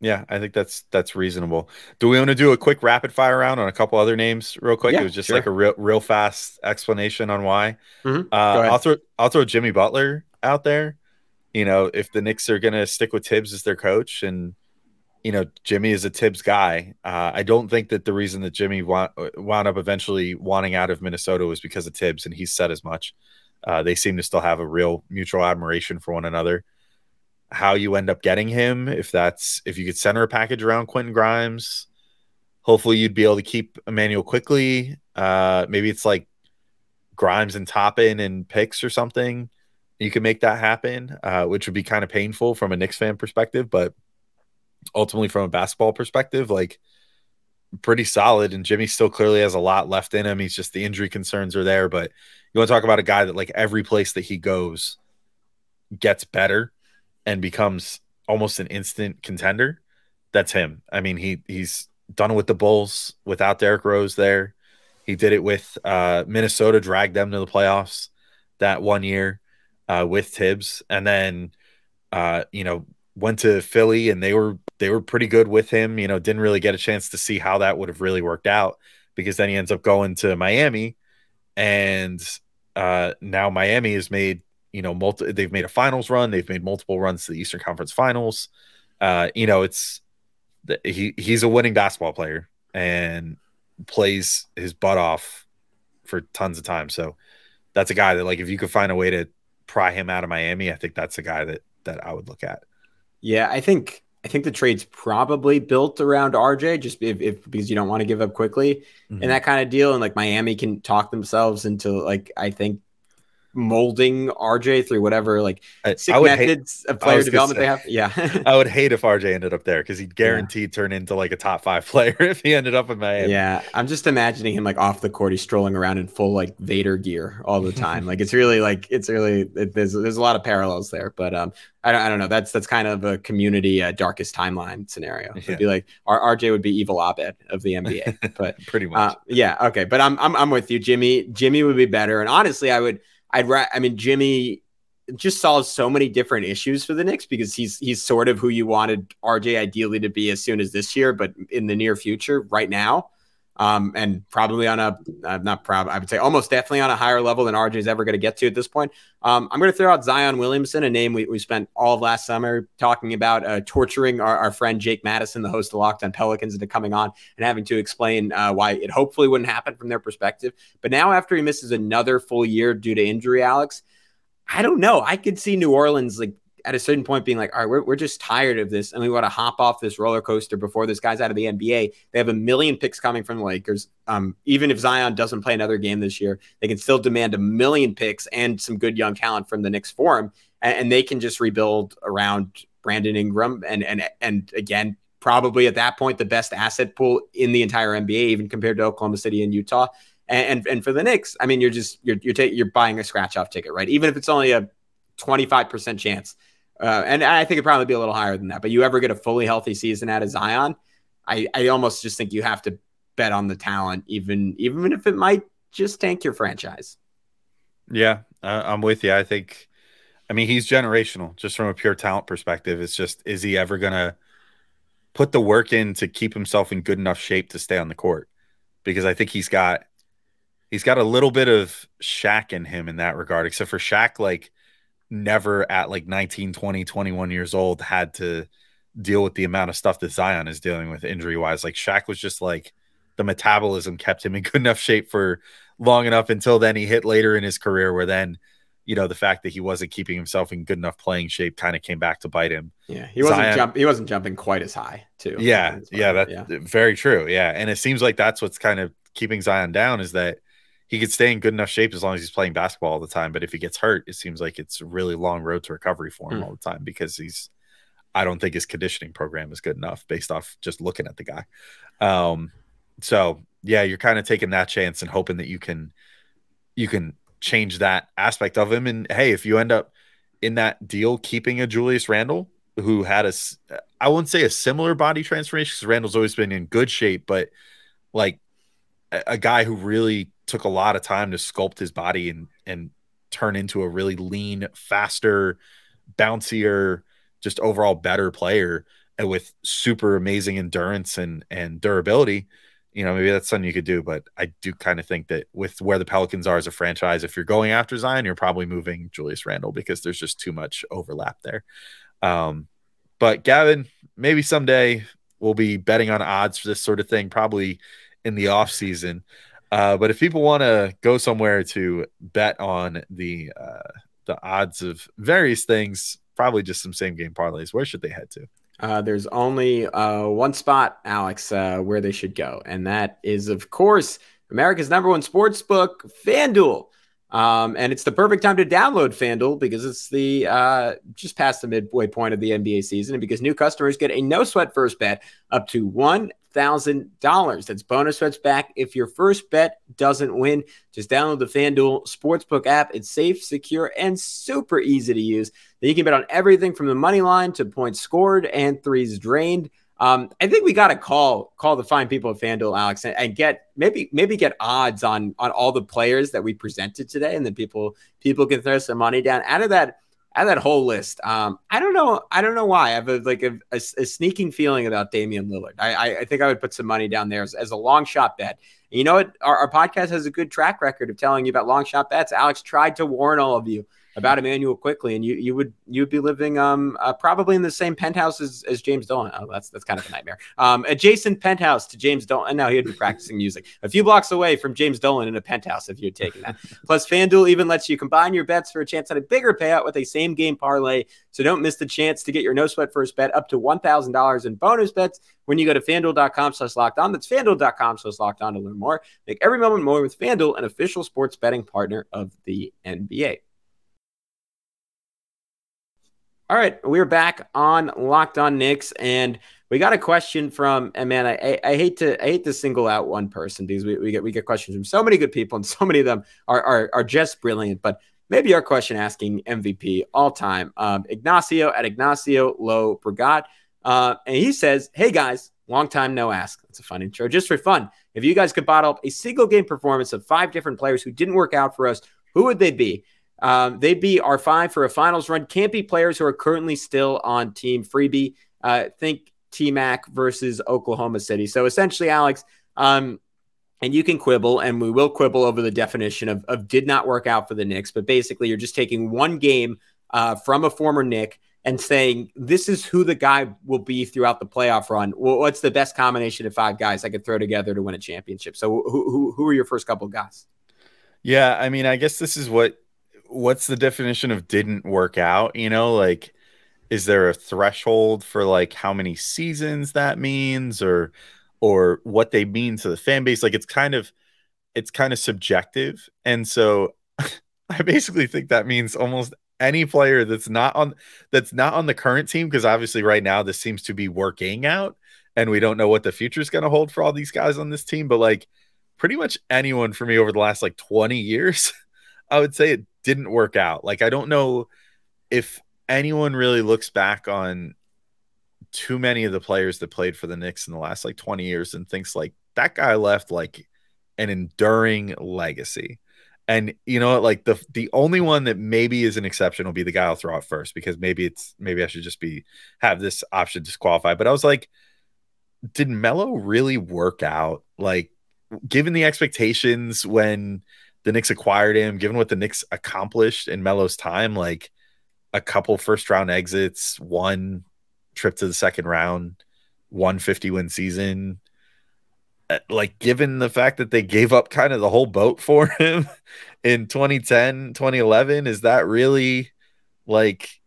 [0.00, 1.68] Yeah, I think that's that's reasonable.
[2.00, 4.58] Do we want to do a quick rapid fire round on a couple other names
[4.60, 4.94] real quick?
[4.94, 5.36] Yeah, it was just sure.
[5.36, 7.76] like a real real fast explanation on why.
[8.04, 8.26] Mhm.
[8.32, 8.34] Uh.
[8.34, 10.96] I'll throw I'll throw Jimmy Butler out there.
[11.54, 14.56] You know, if the Knicks are going to stick with Tibbs as their coach, and
[15.22, 18.52] you know Jimmy is a Tibbs guy, uh, I don't think that the reason that
[18.52, 22.46] Jimmy wa- wound up eventually wanting out of Minnesota was because of Tibbs, and he
[22.46, 23.14] said as much.
[23.64, 26.64] Uh, they seem to still have a real mutual admiration for one another.
[27.52, 30.86] How you end up getting him, if that's if you could center a package around
[30.86, 31.86] Quentin Grimes,
[32.62, 34.96] hopefully you'd be able to keep Immanuel Quickley.
[35.14, 36.26] Uh, maybe it's like
[37.14, 39.48] Grimes and Toppin and picks or something.
[40.00, 42.96] You can make that happen, uh, which would be kind of painful from a Knicks
[42.96, 43.94] fan perspective, but
[44.94, 46.78] ultimately from a basketball perspective, like
[47.80, 48.52] pretty solid.
[48.52, 50.38] And Jimmy still clearly has a lot left in him.
[50.38, 51.88] He's just the injury concerns are there.
[51.88, 52.12] But
[52.52, 54.98] you want to talk about a guy that like every place that he goes
[55.98, 56.72] gets better
[57.24, 59.80] and becomes almost an instant contender.
[60.32, 60.82] That's him.
[60.90, 64.54] I mean, he he's done it with the Bulls without Derrick Rose there.
[65.04, 68.08] He did it with uh, Minnesota, dragged them to the playoffs
[68.58, 69.40] that one year
[69.88, 71.52] uh, with Tibbs, and then
[72.12, 75.96] uh, you know went to Philly, and they were they were pretty good with him.
[76.00, 78.48] You know, didn't really get a chance to see how that would have really worked
[78.48, 78.80] out
[79.14, 80.96] because then he ends up going to Miami,
[81.56, 82.20] and
[82.74, 84.42] uh, now Miami has made
[84.72, 87.60] you know multi they've made a finals run, they've made multiple runs to the Eastern
[87.60, 88.48] Conference Finals.
[89.00, 90.00] Uh, you know, it's
[90.82, 93.36] he he's a winning basketball player and
[93.86, 95.46] plays his butt off
[96.06, 96.88] for tons of time.
[96.88, 97.14] So
[97.72, 99.28] that's a guy that like if you could find a way to
[99.68, 102.42] pry him out of Miami, I think that's a guy that that I would look
[102.42, 102.64] at.
[103.20, 107.68] Yeah, I think I think the trade's probably built around RJ just if, if because
[107.68, 109.18] you don't want to give up Quickley Mhm.
[109.22, 109.92] and that kind of deal.
[109.92, 112.80] And like Miami can talk themselves into like I think
[113.54, 117.82] molding RJ through whatever like I, would hate methods of player development they have.
[117.86, 118.42] Yeah.
[118.46, 121.36] I would hate if RJ ended up there because he'd guaranteed turn into like a
[121.36, 123.30] top five player if he ended up in Miami.
[123.32, 125.32] Yeah, I'm just imagining him like off the court.
[125.32, 128.06] He's strolling around in full like Vader gear all the time.
[128.06, 131.12] like it's really like it's really it, there's there's a lot of parallels there.
[131.16, 131.52] But um,
[131.84, 132.28] I don't I don't know.
[132.28, 135.30] That's that's kind of a community uh, darkest timeline scenario.
[135.36, 135.56] It'd Yeah.
[135.56, 138.34] be like R- RJ would be evil Abed of the NBA.
[138.36, 139.12] But pretty much.
[139.12, 139.84] uh, yeah, okay.
[139.84, 141.24] But I'm I'm I'm with you, Jimmy.
[141.32, 142.20] Jimmy would be better.
[142.20, 143.00] And honestly, I would
[143.32, 144.62] I'd ra- I mean Jimmy
[145.16, 148.48] just solves so many different issues for the Knicks because he's he's sort of who
[148.48, 151.96] you wanted RJ ideally to be as soon as this year, but in the near
[151.96, 153.10] future, right now,
[153.56, 156.96] um, and probably on a uh, not proud, I would say almost definitely on a
[156.96, 158.92] higher level than RJ is ever going to get to at this point.
[159.20, 162.00] Um, I'm going to throw out Zion Williamson, a name we, we spent all of
[162.00, 166.02] last summer talking about, uh, torturing our, our friend Jake Madison, the host of Locked
[166.02, 169.76] on Pelicans, into coming on and having to explain uh, why it hopefully wouldn't happen
[169.76, 170.52] from their perspective.
[170.80, 173.82] But now, after he misses another full year due to injury, Alex,
[174.52, 175.02] I don't know.
[175.02, 176.34] I could see New Orleans like
[176.64, 179.02] at a certain point being like, all right, we're, we're just tired of this and
[179.02, 181.92] we want to hop off this roller coaster before this guy's out of the NBA.
[182.12, 183.88] They have a million picks coming from the Lakers.
[184.06, 187.38] Um, even if Zion doesn't play another game this year, they can still demand a
[187.38, 190.32] million picks and some good young talent from the Knicks for him.
[190.60, 195.76] And, and they can just rebuild around Brandon Ingram and and and again, probably at
[195.76, 199.42] that point the best asset pool in the entire NBA, even compared to Oklahoma City
[199.42, 199.86] and Utah.
[200.28, 202.98] And and, and for the Knicks, I mean, you're just you're you're, ta- you're buying
[202.98, 203.88] a scratch off ticket, right?
[203.88, 204.68] Even if it's only a
[205.18, 206.34] 25% chance.
[206.82, 208.60] Uh, and I think it'd probably be a little higher than that.
[208.60, 210.74] But you ever get a fully healthy season out of Zion,
[211.24, 212.76] I, I almost just think you have to
[213.14, 216.96] bet on the talent, even even if it might just tank your franchise.
[217.88, 219.12] Yeah, uh, I'm with you.
[219.12, 219.68] I think,
[220.28, 222.80] I mean, he's generational just from a pure talent perspective.
[222.80, 224.16] It's just, is he ever going to
[225.14, 227.94] put the work in to keep himself in good enough shape to stay on the
[227.94, 228.28] court?
[228.82, 229.84] Because I think he's got,
[230.70, 234.18] he's got a little bit of Shaq in him in that regard, except for Shaq,
[234.18, 234.50] like,
[235.12, 238.46] never at like 19, 20, 21 years old had to
[239.00, 241.62] deal with the amount of stuff that Zion is dealing with injury wise.
[241.62, 242.72] Like, Shaq was just like,
[243.16, 245.40] the metabolism kept him in good enough shape for
[245.78, 248.38] long enough until then he hit later in his career where then
[248.86, 251.76] you know the fact that he wasn't keeping himself in good enough playing shape kind
[251.76, 254.62] of came back to bite him Yeah, he wasn't Zion- jump, he wasn't jumping quite
[254.62, 255.36] as high too.
[255.38, 258.92] yeah That's yeah that's very true yeah and it seems like that's what's kind of
[259.14, 260.38] keeping zion down is that
[260.92, 263.06] he could stay in good enough shape as long as he's playing basketball all the
[263.08, 265.72] time but if he gets hurt it seems like it's a really long road to
[265.72, 266.44] recovery for him Hmm.
[266.44, 267.50] all the time because he's
[268.14, 271.24] i don't think his conditioning program is good enough based off just looking at the
[271.24, 271.44] guy
[272.00, 272.52] um
[273.00, 275.92] so yeah you're kind of taking that chance and hoping that you can
[276.76, 278.86] you can change that aspect of him.
[278.86, 279.92] And hey, if you end up
[280.40, 283.32] in that deal keeping a Julius Randle who had a
[284.00, 287.50] I wouldn't say a similar body transformation because Randle's always been in good shape, but
[288.12, 288.40] like
[289.10, 292.48] a, a guy who really took a lot of time to sculpt his body and
[292.66, 292.90] and
[293.30, 295.58] turn into a really lean, faster,
[296.16, 297.02] bouncier,
[297.40, 298.84] just overall better player
[299.18, 302.48] and with super amazing endurance and and durability.
[302.92, 305.46] You know, maybe that's something you could do, but I do kind of think that
[305.54, 308.66] with where the Pelicans are as a franchise, if you're going after Zion, you're probably
[308.66, 311.64] moving Julius Randle because there's just too much overlap there.
[312.20, 312.68] Um,
[313.18, 315.04] but Gavin, maybe someday
[315.40, 317.80] we'll be betting on odds for this sort of thing, probably
[318.24, 319.24] in the off season.
[319.72, 323.90] Uh, but if people want to go somewhere to bet on the uh,
[324.26, 328.30] the odds of various things, probably just some same game parlays, where should they head
[328.30, 328.46] to?
[328.80, 333.48] Uh, there's only uh, one spot, Alex, uh, where they should go, and that is,
[333.48, 334.18] of course,
[334.50, 336.88] America's number one sports book, FanDuel.
[337.30, 341.62] Um, and it's the perfect time to download FanDuel because it's the uh, just past
[341.62, 344.74] the midway point of the NBA season, and because new customers get a no sweat
[344.74, 347.66] first bet up to one thousand dollars.
[347.66, 350.64] That's bonus bets back if your first bet doesn't win.
[350.92, 352.90] Just download the FanDuel Sportsbook app.
[352.94, 355.50] It's safe, secure, and super easy to use.
[355.80, 359.18] Then you can bet on everything from the money line to points scored and threes
[359.18, 359.70] drained.
[359.98, 363.16] Um, I think we got to call call the fine people at FanDuel, Alex, and,
[363.16, 367.36] and, get maybe maybe get odds on on all the players that we presented today,
[367.36, 369.42] and then people people can throw some money down.
[369.46, 370.00] Out of that
[370.34, 373.08] out of that whole list, um, I don't know I don't know why I have
[373.08, 375.74] a, like a, a, a sneaking feeling about Damian Lillard.
[375.78, 378.04] I, I, I think I would put some money down there as, as a long
[378.04, 378.58] shot bet.
[378.90, 379.36] And you know what?
[379.40, 382.32] Our, our podcast has a good track record of telling you about long shot bets.
[382.32, 383.86] Alex tried to warn all of you
[384.16, 387.70] about Immanuel Quickley, and you you would you'd be living um uh, probably in the
[387.70, 389.32] same penthouse as, as James Dolan.
[389.38, 390.38] Oh, that's that's kind of a nightmare.
[390.58, 394.32] Um, adjacent penthouse to James Dolan, and now he'd be practicing music a few blocks
[394.32, 396.56] away from James Dolan in a penthouse if you're taking that.
[396.86, 399.84] Plus, FanDuel even lets you combine your bets for a chance at a bigger payout
[399.84, 401.04] with a same game parlay.
[401.30, 403.80] So don't miss the chance to get your no sweat first bet up to one
[403.80, 407.12] thousand dollars in bonus bets when you go to fanduel.com slash locked on.
[407.12, 409.02] That's fanduel.com slash locked on to learn more.
[409.26, 413.38] Make every moment more with FanDuel, an official sports betting partner of the NBA.
[416.52, 419.38] All right, we're back on Locked On Knicks, and
[419.70, 420.92] we got a question from.
[420.94, 423.96] And man, I, I hate to I hate to single out one person because we,
[423.96, 426.24] we get we get questions from so many good people, and so many of them
[426.48, 427.80] are are, are just brilliant.
[427.80, 433.44] But maybe our question asking MVP all time, um, Ignacio at Ignacio Low Brigade,
[433.82, 436.60] uh, and he says, "Hey guys, long time no ask.
[436.64, 437.28] That's a fun intro.
[437.28, 440.50] Just for fun, if you guys could bottle up a single game performance of five
[440.50, 442.02] different players who didn't work out for us,
[442.34, 443.06] who would they be?"
[443.42, 445.46] Um, they'd be our five for a finals run.
[445.46, 448.34] Can't be players who are currently still on Team Freebie.
[448.62, 451.46] Uh, think T Mac versus Oklahoma City.
[451.46, 452.44] So essentially, Alex,
[452.76, 453.20] um,
[453.82, 457.06] and you can quibble, and we will quibble over the definition of, of did not
[457.06, 457.90] work out for the Knicks.
[457.90, 459.78] But basically, you're just taking one game
[460.10, 464.38] uh, from a former Knick and saying this is who the guy will be throughout
[464.38, 465.10] the playoff run.
[465.10, 468.56] What's the best combination of five guys I could throw together to win a championship?
[468.56, 470.46] So, who who, who are your first couple guys?
[471.24, 472.81] Yeah, I mean, I guess this is what
[473.32, 475.56] what's the definition of didn't work out?
[475.56, 476.34] You know, like
[476.90, 481.12] is there a threshold for like how many seasons that means or
[481.60, 483.42] or what they mean to the fan base?
[483.42, 484.12] Like it's kind of
[484.74, 486.08] it's kind of subjective.
[486.24, 486.94] And so
[487.70, 490.94] I basically think that means almost any player that's not on
[491.30, 494.66] that's not on the current team because obviously right now this seems to be working
[494.66, 494.96] out
[495.36, 497.58] and we don't know what the future is going to hold for all these guys
[497.58, 498.48] on this team but like
[498.98, 501.72] pretty much anyone for me over the last like 20 years
[502.30, 503.84] I would say it didn't work out.
[503.84, 504.68] Like I don't know
[505.30, 507.74] if anyone really looks back on
[508.72, 511.44] too many of the players that played for the Knicks in the last like 20
[511.44, 513.68] years and thinks like that guy left like
[514.18, 515.98] an enduring legacy.
[516.48, 519.84] And you know like the the only one that maybe is an exception will be
[519.84, 522.44] the guy I'll throw out first because maybe it's maybe I should just be
[522.80, 524.18] have this option disqualified.
[524.18, 524.68] But I was like,
[525.72, 527.62] did Melo really work out?
[527.78, 528.10] Like
[528.66, 530.62] given the expectations when
[531.04, 534.70] the Knicks acquired him, given what the Knicks accomplished in Melo's time, like
[535.32, 537.64] a couple first round exits, one
[538.14, 539.42] trip to the second round,
[539.90, 541.40] 150 win season.
[542.50, 545.66] Uh, like, given the fact that they gave up kind of the whole boat for
[545.78, 546.08] him
[546.62, 549.50] in 2010, 2011, is that really
[550.06, 550.60] like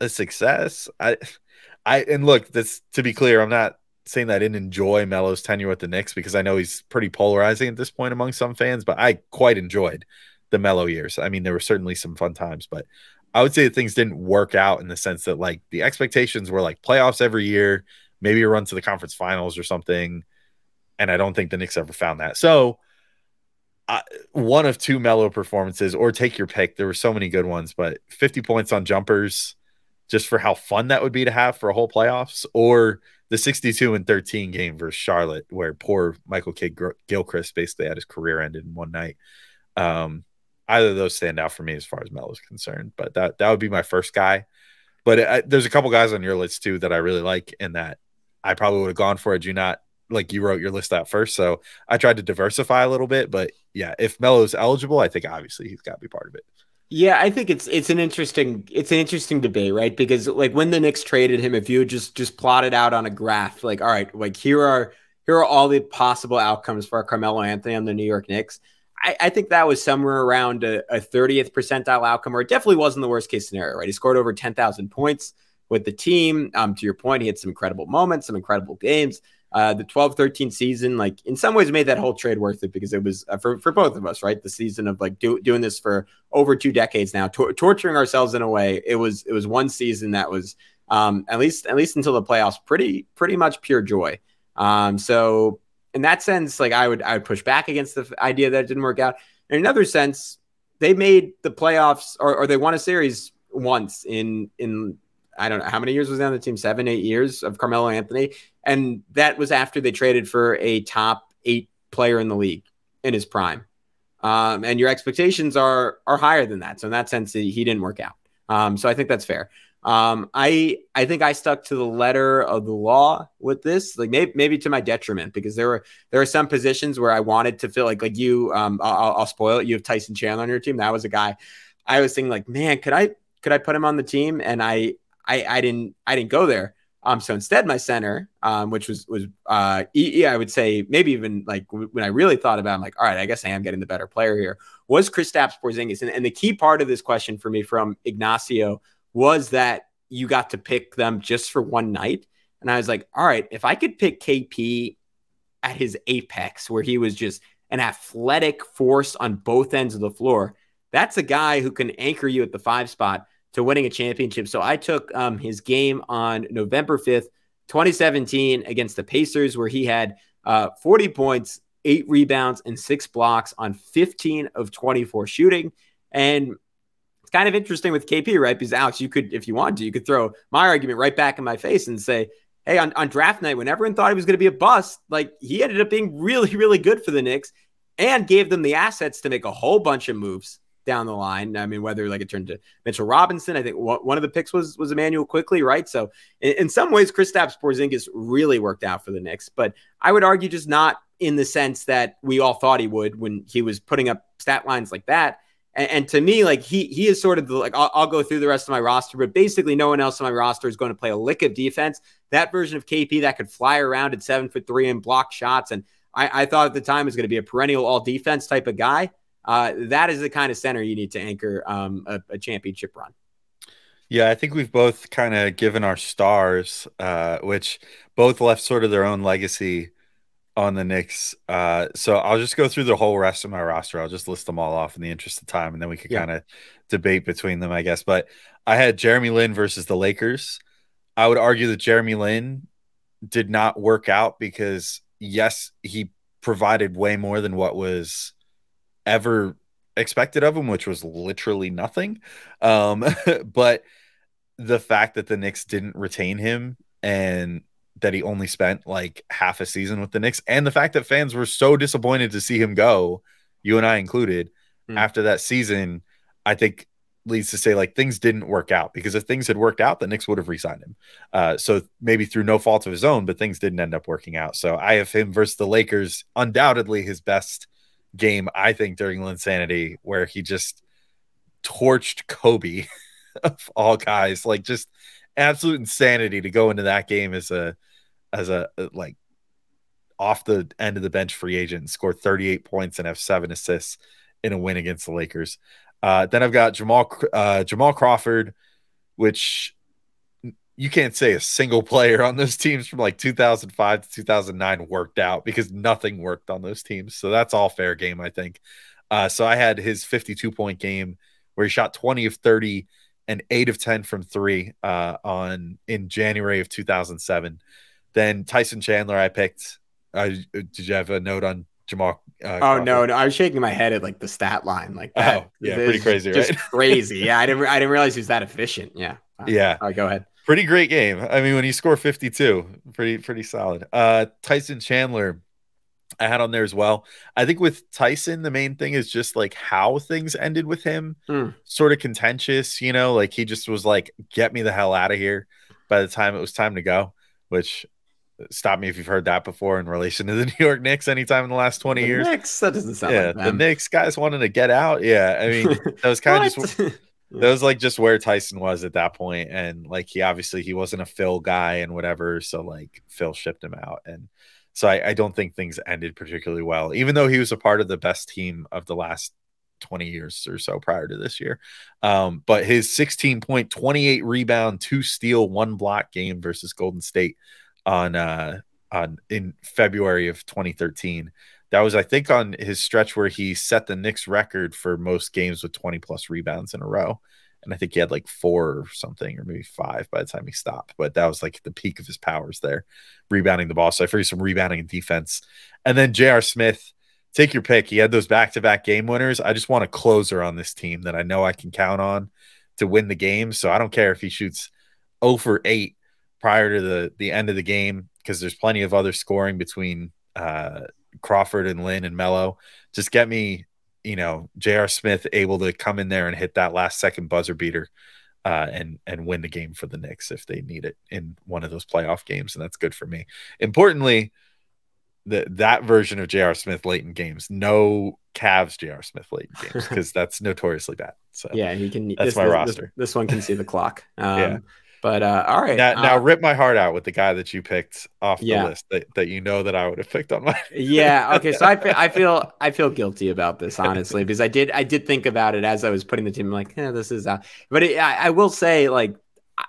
[0.00, 0.88] a success?
[1.00, 1.16] I,
[1.84, 3.77] I, and look, this to be clear, I'm not
[4.08, 7.08] saying that I didn't enjoy Melo's tenure with the Knicks because I know he's pretty
[7.08, 10.04] polarizing at this point among some fans, but I quite enjoyed
[10.50, 11.18] the Melo years.
[11.18, 12.86] I mean, there were certainly some fun times, but
[13.34, 16.50] I would say that things didn't work out in the sense that like the expectations
[16.50, 17.84] were like playoffs every year,
[18.20, 20.24] maybe a run to the conference finals or something.
[20.98, 22.36] And I don't think the Knicks ever found that.
[22.36, 22.78] So,
[24.32, 26.76] one of two Melo performances, or take your pick.
[26.76, 29.54] There were so many good ones, but 50 points on jumpers
[30.08, 33.38] just for how fun that would be to have for a whole playoffs, or the
[33.38, 36.72] 62 and 13 game versus Charlotte, where poor Michael K.
[37.06, 39.16] Gilchrist basically had his career ended in one night.
[39.76, 40.24] Um,
[40.68, 43.38] either of those stand out for me as far as Melo is concerned, but that
[43.38, 44.46] that would be my first guy.
[45.04, 47.74] But I, there's a couple guys on your list too that I really like, and
[47.74, 47.98] that
[48.42, 49.32] I probably would have gone for.
[49.32, 52.82] Had you not like you wrote your list out first, so I tried to diversify
[52.82, 53.30] a little bit.
[53.30, 56.44] But yeah, if Melo's eligible, I think obviously he's got to be part of it.
[56.90, 59.94] Yeah, I think it's it's an interesting it's an interesting debate, right?
[59.94, 63.10] Because like when the Knicks traded him, if you just just plotted out on a
[63.10, 64.94] graph, like all right, like here are
[65.26, 68.60] here are all the possible outcomes for Carmelo Anthony on the New York Knicks.
[69.00, 72.76] I, I think that was somewhere around a, a 30th percentile outcome, or it definitely
[72.76, 73.86] wasn't the worst case scenario, right?
[73.86, 75.34] He scored over 10,000 points
[75.68, 76.50] with the team.
[76.54, 79.20] Um, to your point, he had some incredible moments, some incredible games.
[79.50, 82.72] Uh, the 12 13 season, like in some ways, made that whole trade worth it
[82.72, 84.42] because it was uh, for, for both of us, right?
[84.42, 88.34] The season of like do, doing this for over two decades now, to- torturing ourselves
[88.34, 88.82] in a way.
[88.84, 90.56] It was it was one season that was
[90.88, 94.18] um, at least at least until the playoffs, pretty pretty much pure joy.
[94.56, 95.60] Um, so
[95.94, 98.68] in that sense, like I would I would push back against the idea that it
[98.68, 99.16] didn't work out.
[99.48, 100.38] In another sense,
[100.78, 104.98] they made the playoffs or, or they won a series once in in
[105.38, 107.88] I don't know how many years was on the team, seven, eight years of Carmelo
[107.88, 108.32] Anthony.
[108.64, 112.64] And that was after they traded for a top eight player in the league
[113.02, 113.64] in his prime.
[114.20, 116.80] Um, and your expectations are are higher than that.
[116.80, 118.14] So in that sense, he didn't work out.
[118.48, 119.50] Um, so I think that's fair.
[119.84, 124.10] Um, I I think I stuck to the letter of the law with this, like
[124.10, 127.60] maybe maybe to my detriment, because there were there are some positions where I wanted
[127.60, 128.52] to feel like like you.
[128.52, 129.68] Um, I'll, I'll spoil it.
[129.68, 130.78] You have Tyson Chandler on your team.
[130.78, 131.36] That was a guy
[131.88, 133.10] I was thinking like, man, could I
[133.42, 134.40] could I put him on the team?
[134.42, 134.94] And I
[135.28, 136.74] I, I didn't I didn't go there.
[137.04, 141.12] Um, so instead, my center, um, which was was uh, EE, I would say maybe
[141.12, 143.50] even like when I really thought about, it, I'm like, all right, I guess I
[143.50, 144.58] am getting the better player here.
[144.88, 148.82] Was Kristaps Porzingis, and, and the key part of this question for me from Ignacio
[149.12, 152.26] was that you got to pick them just for one night,
[152.60, 154.96] and I was like, all right, if I could pick KP
[155.62, 160.10] at his apex, where he was just an athletic force on both ends of the
[160.10, 160.56] floor,
[160.90, 164.48] that's a guy who can anchor you at the five spot to winning a championship.
[164.48, 167.26] So I took um, his game on November 5th,
[167.68, 173.54] 2017, against the Pacers, where he had uh, 40 points, eight rebounds, and six blocks
[173.58, 175.72] on 15 of 24 shooting.
[176.12, 176.56] And
[177.22, 178.58] it's kind of interesting with KP, right?
[178.58, 181.38] Because Alex, you could, if you wanted to, you could throw my argument right back
[181.38, 182.28] in my face and say,
[182.64, 185.00] hey, on, on draft night, when everyone thought he was going to be a bust,
[185.10, 187.52] like he ended up being really, really good for the Knicks
[187.98, 191.56] and gave them the assets to make a whole bunch of moves down the line.
[191.56, 194.52] I mean, whether like it turned to Mitchell Robinson, I think one of the picks
[194.52, 195.88] was was Immanuel Quickley, right?
[195.88, 200.10] So in, in some ways, Kristaps Porzingis really worked out for the Knicks, but I
[200.10, 203.60] would argue just not in the sense that we all thought he would when he
[203.62, 205.40] was putting up stat lines like that.
[205.74, 208.22] And, and to me, like he he is sort of the like I'll, I'll, go
[208.22, 210.76] through the rest of my roster, but basically no one else on my roster is
[210.76, 212.00] going to play a lick of defense.
[212.30, 215.70] That version of KP that could fly around at seven foot three and block shots,
[215.70, 218.46] and I, I thought at the time was going to be a perennial all defense
[218.46, 219.10] type of guy
[219.48, 222.94] uh, that is the kind of center you need to anchor um, a, a, championship
[222.94, 223.14] run.
[224.10, 227.80] Yeah, I think we've both kind of given our stars, uh, which
[228.14, 229.92] both left sort of their own legacy
[230.54, 231.34] on the Knicks.
[231.48, 233.98] Uh, so I'll just go through the whole rest of my roster.
[233.98, 236.10] I'll just list them all off in the interest of time, and then we could
[236.10, 236.18] yeah.
[236.18, 236.42] kind of
[236.90, 238.02] debate between them, I guess.
[238.02, 238.28] But
[238.66, 240.60] I had Jeremy Lin versus the Lakers.
[241.16, 242.66] I would argue that Jeremy Lin
[243.26, 246.10] did not work out because yes, he
[246.42, 248.34] provided way more than what was
[249.08, 249.56] ever
[249.96, 252.20] expected of him, which was literally nothing.
[252.62, 253.04] Um,
[253.44, 253.82] but
[254.56, 257.62] the fact that the Knicks didn't retain him and
[258.00, 261.06] that he only spent like half a season with the Knicks, and the fact that
[261.06, 263.22] fans were so disappointed to see him go,
[263.62, 264.50] you and I included,
[264.88, 264.96] mm.
[264.96, 266.02] after that season,
[266.46, 266.86] I think
[267.26, 270.06] leads to say like things didn't work out because if things had worked out, the
[270.06, 270.96] Knicks would have re-signed him.
[271.32, 274.36] Uh, so maybe through no fault of his own, but things didn't end up working
[274.36, 274.56] out.
[274.56, 277.66] So I have him versus the Lakers, undoubtedly his best
[278.16, 280.82] game, I think, during Linsanity, where he just
[281.62, 282.86] torched Kobe
[283.42, 284.46] of all guys.
[284.46, 284.88] Like just
[285.36, 287.76] absolute insanity to go into that game as a
[288.32, 289.16] as a like
[290.18, 293.52] off the end of the bench free agent and score 38 points and have seven
[293.52, 293.98] assists
[294.42, 295.58] in a win against the Lakers.
[296.02, 298.54] Uh, then I've got Jamal uh, Jamal Crawford,
[299.16, 299.74] which
[300.78, 305.18] you can't say a single player on those teams from like 2005 to 2009 worked
[305.18, 307.16] out because nothing worked on those teams.
[307.16, 308.60] So that's all fair game, I think.
[309.10, 311.18] Uh, so I had his 52 point game
[311.56, 312.86] where he shot 20 of 30
[313.26, 317.60] and 8 of 10 from 3 uh, on in January of 2007.
[318.12, 319.80] Then Tyson Chandler I picked.
[320.14, 322.22] Uh, did you have a note on Jamal?
[322.42, 325.12] Uh, oh no, no, I was shaking my head at like the stat line, like
[325.14, 325.42] that.
[325.42, 326.58] Oh, yeah, pretty crazy, just right?
[326.70, 327.18] crazy.
[327.18, 328.92] Yeah, I didn't, I didn't realize he was that efficient.
[328.94, 329.76] Yeah, yeah.
[329.80, 330.24] All right, go ahead.
[330.48, 331.20] Pretty great game.
[331.20, 333.84] I mean, when you score 52, pretty pretty solid.
[333.92, 335.40] Uh Tyson Chandler
[336.18, 337.04] I had on there as well.
[337.36, 341.16] I think with Tyson, the main thing is just like how things ended with him,
[341.28, 341.50] Hmm.
[341.64, 345.12] sort of contentious, you know, like he just was like, get me the hell out
[345.12, 345.46] of here
[345.88, 347.12] by the time it was time to go,
[347.50, 347.86] which
[348.42, 351.08] uh, stop me if you've heard that before in relation to the New York Knicks
[351.08, 352.26] anytime in the last 20 The years.
[352.26, 353.52] Knicks, that doesn't sound yeah, like the.
[353.52, 355.02] Knicks guys wanted to get out.
[355.02, 355.68] Yeah, I mean,
[356.02, 356.80] that was kind of just?
[357.30, 360.74] That was like just where Tyson was at that point, and like he obviously he
[360.74, 364.28] wasn't a Phil guy and whatever, so like Phil shipped him out, and
[364.72, 367.80] so I, I don't think things ended particularly well, even though he was a part
[367.80, 369.32] of the best team of the last
[369.80, 371.58] 20 years or so prior to this year.
[372.02, 377.36] Um, but his 16 point, 28 rebound, two steal, one block game versus Golden State
[377.86, 378.60] on uh
[378.90, 381.32] on in February of 2013.
[381.70, 385.32] That was, I think, on his stretch where he set the Knicks record for most
[385.32, 387.20] games with 20 plus rebounds in a row.
[387.64, 390.46] And I think he had like four or something, or maybe five by the time
[390.46, 390.94] he stopped.
[390.96, 392.84] But that was like the peak of his powers there,
[393.30, 393.90] rebounding the ball.
[393.90, 395.42] So I figured some rebounding and defense.
[395.84, 396.40] And then J.R.
[396.40, 396.92] Smith,
[397.34, 397.88] take your pick.
[397.88, 399.40] He had those back to back game winners.
[399.40, 402.30] I just want a closer on this team that I know I can count on
[402.78, 403.52] to win the game.
[403.52, 404.70] So I don't care if he shoots
[405.22, 405.96] 0 for 8
[406.40, 410.12] prior to the, the end of the game, because there's plenty of other scoring between
[410.36, 410.82] uh,
[411.20, 412.58] Crawford and Lin and Melo.
[412.92, 413.66] Just get me,
[414.04, 414.88] you know, J.R.
[414.88, 417.88] Smith able to come in there and hit that last second buzzer beater
[418.44, 421.64] uh, and and win the game for the Knicks if they need it in one
[421.64, 423.26] of those playoff games, and that's good for me.
[423.60, 424.32] Importantly,
[425.26, 426.54] the, that version of J.R.
[426.54, 429.02] Smith late in games, no Cavs J.R.
[429.02, 431.12] Smith late in games because that's notoriously bad.
[431.32, 432.08] So yeah, he can.
[432.08, 432.92] That's this, my this- roster.
[432.96, 434.04] This, one can see the clock.
[434.18, 434.58] Um, Yeah.
[435.00, 435.76] But uh, all right.
[435.76, 438.46] now, now uh, rip my heart out with the guy that you picked off the
[438.46, 441.64] list that, that you know that I would have picked on my yeah okay so
[441.64, 445.06] I feel, I feel i feel guilty about this honestly because i did i did
[445.06, 447.38] think about it as i was putting the team like yeah this is uh
[447.70, 449.14] but it, I, I will say like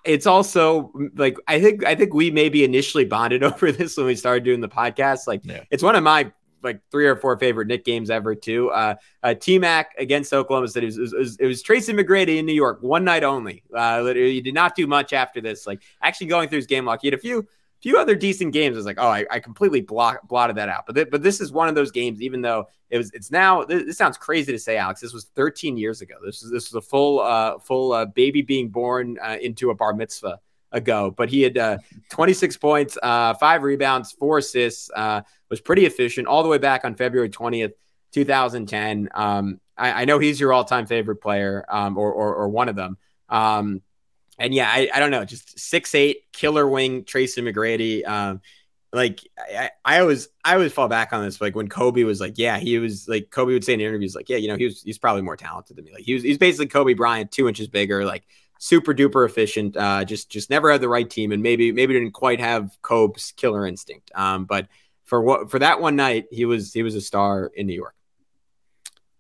[0.06, 4.16] it's also like i think i think we maybe initially bonded over this when we
[4.16, 5.64] started doing the podcast like Yeah.
[5.72, 6.32] it's one of my
[6.64, 8.70] like three or four favorite Knick games ever too.
[8.72, 10.88] Uh, uh T-Mac against Oklahoma City.
[10.88, 13.64] It was, it was, it was Tracy McGrady in New York, one night only.
[13.76, 15.68] Uh, literally, he did not do much after this.
[15.68, 17.48] Like actually going through his game log, he had a few
[17.82, 18.76] few other decent games.
[18.76, 20.86] I was like, oh, I, I completely block, blotted that out.
[20.86, 22.22] But th- but this is one of those games.
[22.22, 23.64] Even though it was, it's now.
[23.64, 25.02] This, this sounds crazy to say, Alex.
[25.02, 26.16] This was 13 years ago.
[26.24, 29.76] This is this was a full uh full uh, baby being born uh, into a
[29.76, 30.40] bar mitzvah
[30.72, 31.14] ago.
[31.16, 31.78] But he had uh,
[32.10, 34.90] 26 points, uh, five rebounds, four assists.
[34.96, 37.74] Uh, was pretty efficient all the way back on February 20th,
[38.14, 39.10] 2010.
[39.14, 42.76] Um, I, I know he's your all-time favorite player, um, or, or or one of
[42.76, 42.98] them.
[43.30, 43.82] Um,
[44.38, 48.08] and yeah, I, I don't know, just six eight killer wing Tracy McGrady.
[48.08, 48.42] Um,
[48.92, 51.40] like I, I always I always fall back on this.
[51.40, 54.30] Like when Kobe was like, yeah, he was like Kobe would say in interviews, like,
[54.30, 55.92] yeah, you know, he was he's probably more talented than me.
[55.94, 58.24] Like he was he's basically Kobe Bryant, two inches bigger, like
[58.60, 59.76] super duper efficient.
[59.76, 63.32] Uh, just just never had the right team, and maybe maybe didn't quite have Kobe's
[63.32, 64.12] killer instinct.
[64.14, 64.68] Um, but
[65.06, 67.96] for what for that one night, he was he was a star in New York.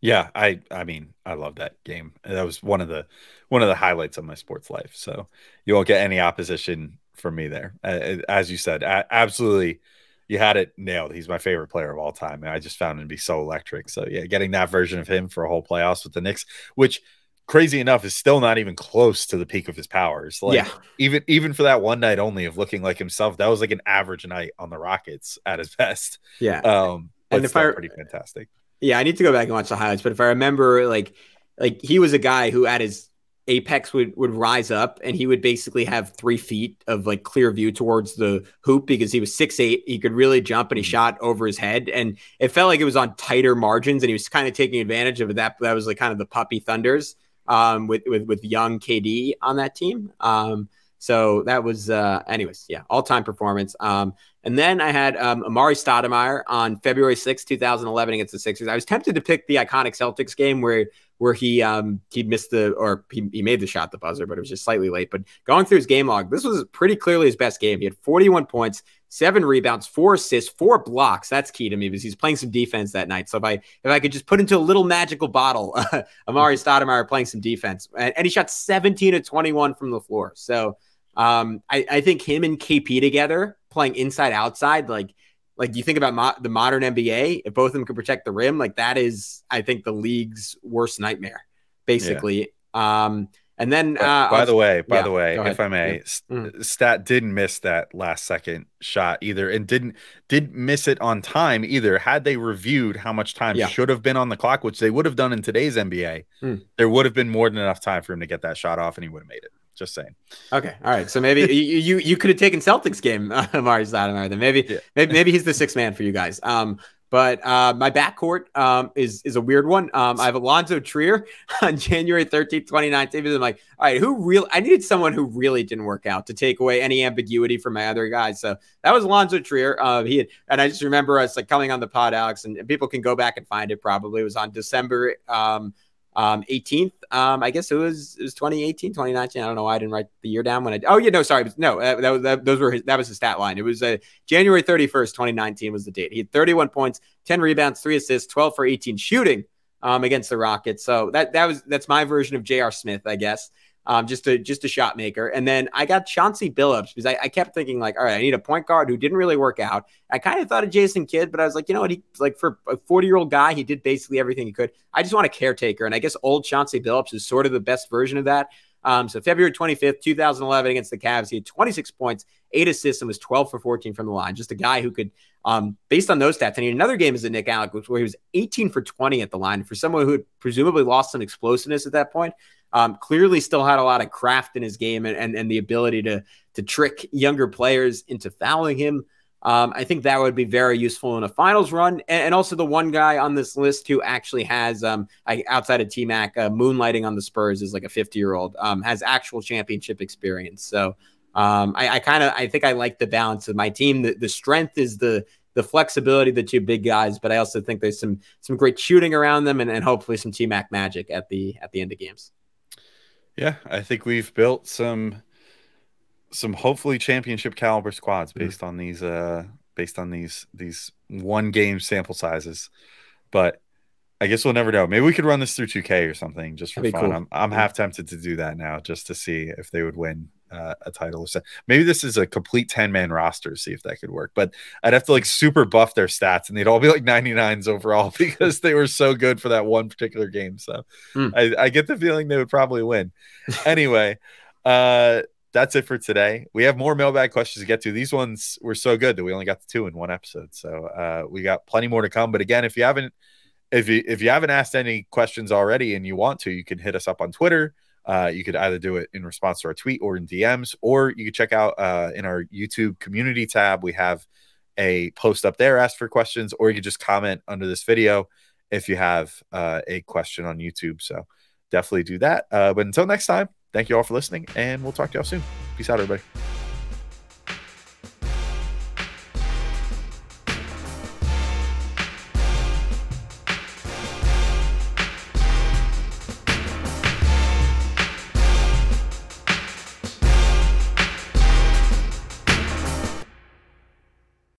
[0.01, 2.13] Yeah, I I mean, I love that game.
[2.23, 3.07] That was one of the
[3.47, 4.91] one of the highlights of my sports life.
[4.93, 5.27] So
[5.65, 7.73] you won't get any opposition from me there.
[7.83, 9.79] As you said, absolutely,
[10.27, 11.13] you had it nailed.
[11.13, 13.41] He's my favorite player of all time, and I just found him to be so
[13.41, 13.89] electric.
[13.89, 17.01] So yeah, getting that version of him for a whole playoffs with the Knicks, which
[17.49, 20.39] crazy enough is still not even close to the peak of his powers.
[20.41, 20.67] Like yeah,
[20.99, 23.81] even even for that one night only of looking like himself, that was like an
[23.85, 26.19] average night on the Rockets at his best.
[26.39, 26.59] yeah.
[26.61, 28.47] Um, And if I- pretty fantastic.
[28.81, 30.01] Yeah, I need to go back and watch the highlights.
[30.03, 31.13] But if I remember, like,
[31.57, 33.09] like he was a guy who at his
[33.47, 37.51] apex would would rise up and he would basically have three feet of like clear
[37.51, 39.83] view towards the hoop because he was six eight.
[39.87, 42.85] He could really jump and he shot over his head, and it felt like it
[42.85, 45.55] was on tighter margins, and he was kind of taking advantage of that.
[45.59, 47.15] That was like kind of the puppy thunders
[47.49, 50.13] um, with with with young KD on that team.
[50.21, 50.69] Um,
[50.99, 53.73] so that was, uh, anyways, yeah, all time performance.
[53.79, 58.67] Um, and then I had um, Amar'e Stoudemire on February 6, 2011 against the Sixers.
[58.67, 60.87] I was tempted to pick the iconic Celtics game where
[61.17, 64.37] where he um, he missed the or he, he made the shot the buzzer, but
[64.37, 65.09] it was just slightly late.
[65.09, 67.79] But going through his game log, this was pretty clearly his best game.
[67.79, 71.27] He had 41 points, seven rebounds, four assists, four blocks.
[71.27, 73.27] That's key to me because he's playing some defense that night.
[73.27, 77.07] So if I if I could just put into a little magical bottle, Amar'e Stoudemire
[77.07, 80.31] playing some defense, and, and he shot 17 to 21 from the floor.
[80.35, 80.77] So
[81.17, 85.13] um, I, I think him and KP together playing inside outside, like
[85.57, 88.31] like you think about mo- the modern NBA, if both of them could protect the
[88.31, 91.43] rim, like that is, I think, the league's worst nightmare,
[91.85, 92.53] basically.
[92.73, 93.27] Um,
[93.59, 95.59] and then, By, uh, by the way, by yeah, the way, if.
[95.59, 96.01] I may,
[96.31, 96.63] Mm.
[96.65, 99.95] Stat didn't miss that last second shot either, and didn't
[100.27, 101.99] didn't miss it on time either.
[101.99, 103.67] Had they reviewed how much time Yeah.
[103.67, 106.61] should have been on the clock, which they would have done in today's NBA, Mm.
[106.77, 108.97] there would have been more than enough time for him to get that shot off,
[108.97, 109.51] and he would have made it.
[109.75, 110.15] Just saying.
[110.51, 111.09] Okay, all right.
[111.09, 114.29] So maybe you you, you could have taken Celtics game, uh, Amar'e Stoudemire.
[114.29, 114.79] Then maybe, Yeah.
[114.95, 116.39] maybe maybe he's the sixth man for you guys.
[116.43, 116.79] Um,
[117.09, 119.89] but uh, my backcourt um, is is a weird one.
[119.93, 121.25] Um, I have Alonzo Trier
[121.61, 123.25] on January 13th, 2019.
[123.25, 124.47] I'm like, all right, who real?
[124.51, 127.87] I needed someone who really didn't work out to take away any ambiguity from my
[127.87, 128.39] other guys.
[128.39, 129.77] So that was Alonzo Trier.
[129.81, 132.59] Uh, he had, and I just remember us like coming on the pod, Alex, and,
[132.67, 133.81] people can go back and find it.
[133.81, 135.73] Probably it was on December um,
[136.15, 136.91] um, 18th.
[137.11, 139.41] Um, I guess it was it was 2018, 2019.
[139.41, 140.79] I don't know why I didn't write the year down when I.
[140.87, 143.39] Oh yeah, no, sorry, no, that, was- that, those were his, that was his stat
[143.39, 143.57] line.
[143.57, 146.11] It was uh, January 31st, 2019 was the date.
[146.11, 149.43] He had 31 points, 10 rebounds, three assists, 12 for 18 shooting
[149.81, 150.83] um, against the Rockets.
[150.83, 152.71] So that that was that's my version of J.R.
[152.71, 153.49] Smith, I guess.
[153.85, 157.17] Um, just a just a shot maker, and then I got Chauncey Billups because I,
[157.23, 159.59] I kept thinking like, all right, I need a point guard who didn't really work
[159.59, 159.85] out.
[160.11, 161.89] I kind of thought of Jason Kidd, but I was like, you know what?
[161.89, 164.71] He like for a 40 year old guy, he did basically everything he could.
[164.93, 167.59] I just want a caretaker, and I guess old Chauncey Billups is sort of the
[167.59, 168.49] best version of that.
[168.83, 173.07] Um, so February 25th, 2011, against the Cavs, he had 26 points, eight assists, and
[173.07, 174.35] was 12 for 14 from the line.
[174.35, 175.11] Just a guy who could,
[175.43, 178.03] um, based on those stats, and he another game as a Knick Alec, where he
[178.03, 179.63] was 18 for 20 at the line.
[179.63, 182.33] For someone who had presumably lost some explosiveness at that point,
[182.73, 185.57] um, clearly still had a lot of craft in his game and, and, and the
[185.57, 186.23] ability to
[186.55, 189.05] to trick younger players into fouling him.
[189.41, 192.01] Um, I think that would be very useful in a finals run.
[192.09, 195.79] And, and also the one guy on this list who actually has, um, I, outside
[195.79, 198.81] of T Mac, uh, moonlighting on the Spurs is like a 50 year old, um,
[198.81, 200.63] has actual championship experience.
[200.63, 200.97] So
[201.35, 204.01] um, I, I kind of, I think I like the balance of my team.
[204.01, 207.61] The, the strength is the, the flexibility, of the two big guys, but I also
[207.61, 211.09] think there's some, some great shooting around them and, and hopefully some T Mac magic
[211.09, 212.33] at the, at the end of games.
[213.39, 215.23] Yeah, I think we've built some
[216.31, 218.39] some hopefully championship caliber squads Mhm.
[218.39, 222.69] based on these uh based on these these one game sample sizes.
[223.31, 223.61] But
[224.21, 224.85] I guess we'll never know.
[224.85, 227.01] Maybe we could run this through 2K or something just for fun.
[227.01, 227.13] cool.
[227.13, 230.29] I'm I'm half tempted to do that now just to see if they would win
[230.51, 231.41] uh, a title or so.
[231.67, 234.31] Maybe this is a complete 10 man roster, see if that could work.
[234.33, 237.67] But I'd have to like super buff their stats and they'd all be like 99s
[237.67, 240.57] overall because they were so good for that one particular game.
[240.57, 240.83] So
[241.13, 241.29] Hmm.
[241.35, 243.11] I, I get the feeling they would probably win.
[243.65, 244.17] anyway,
[244.65, 245.21] uh
[245.51, 246.45] that's it for today.
[246.53, 247.91] We have more mailbag questions to get to.
[247.91, 250.53] These ones were so good that we only got to two in one episode.
[250.53, 252.31] So uh, we got plenty more to come.
[252.31, 253.13] But again, if you haven't
[253.71, 256.77] if you if you haven't asked any questions already and you want to, you can
[256.77, 257.73] hit us up on Twitter.
[258.09, 261.13] Uh, you could either do it in response to our tweet or in DMs, or
[261.15, 263.83] you can check out uh, in our YouTube community tab.
[263.83, 264.25] We have
[264.79, 268.27] a post up there, ask for questions, or you can just comment under this video
[268.71, 271.03] if you have uh, a question on YouTube.
[271.03, 271.27] So
[271.69, 272.45] definitely do that.
[272.49, 275.23] Uh, but until next time, thank you all for listening, and we'll talk to y'all
[275.23, 275.43] soon.
[275.77, 276.58] Peace out, everybody.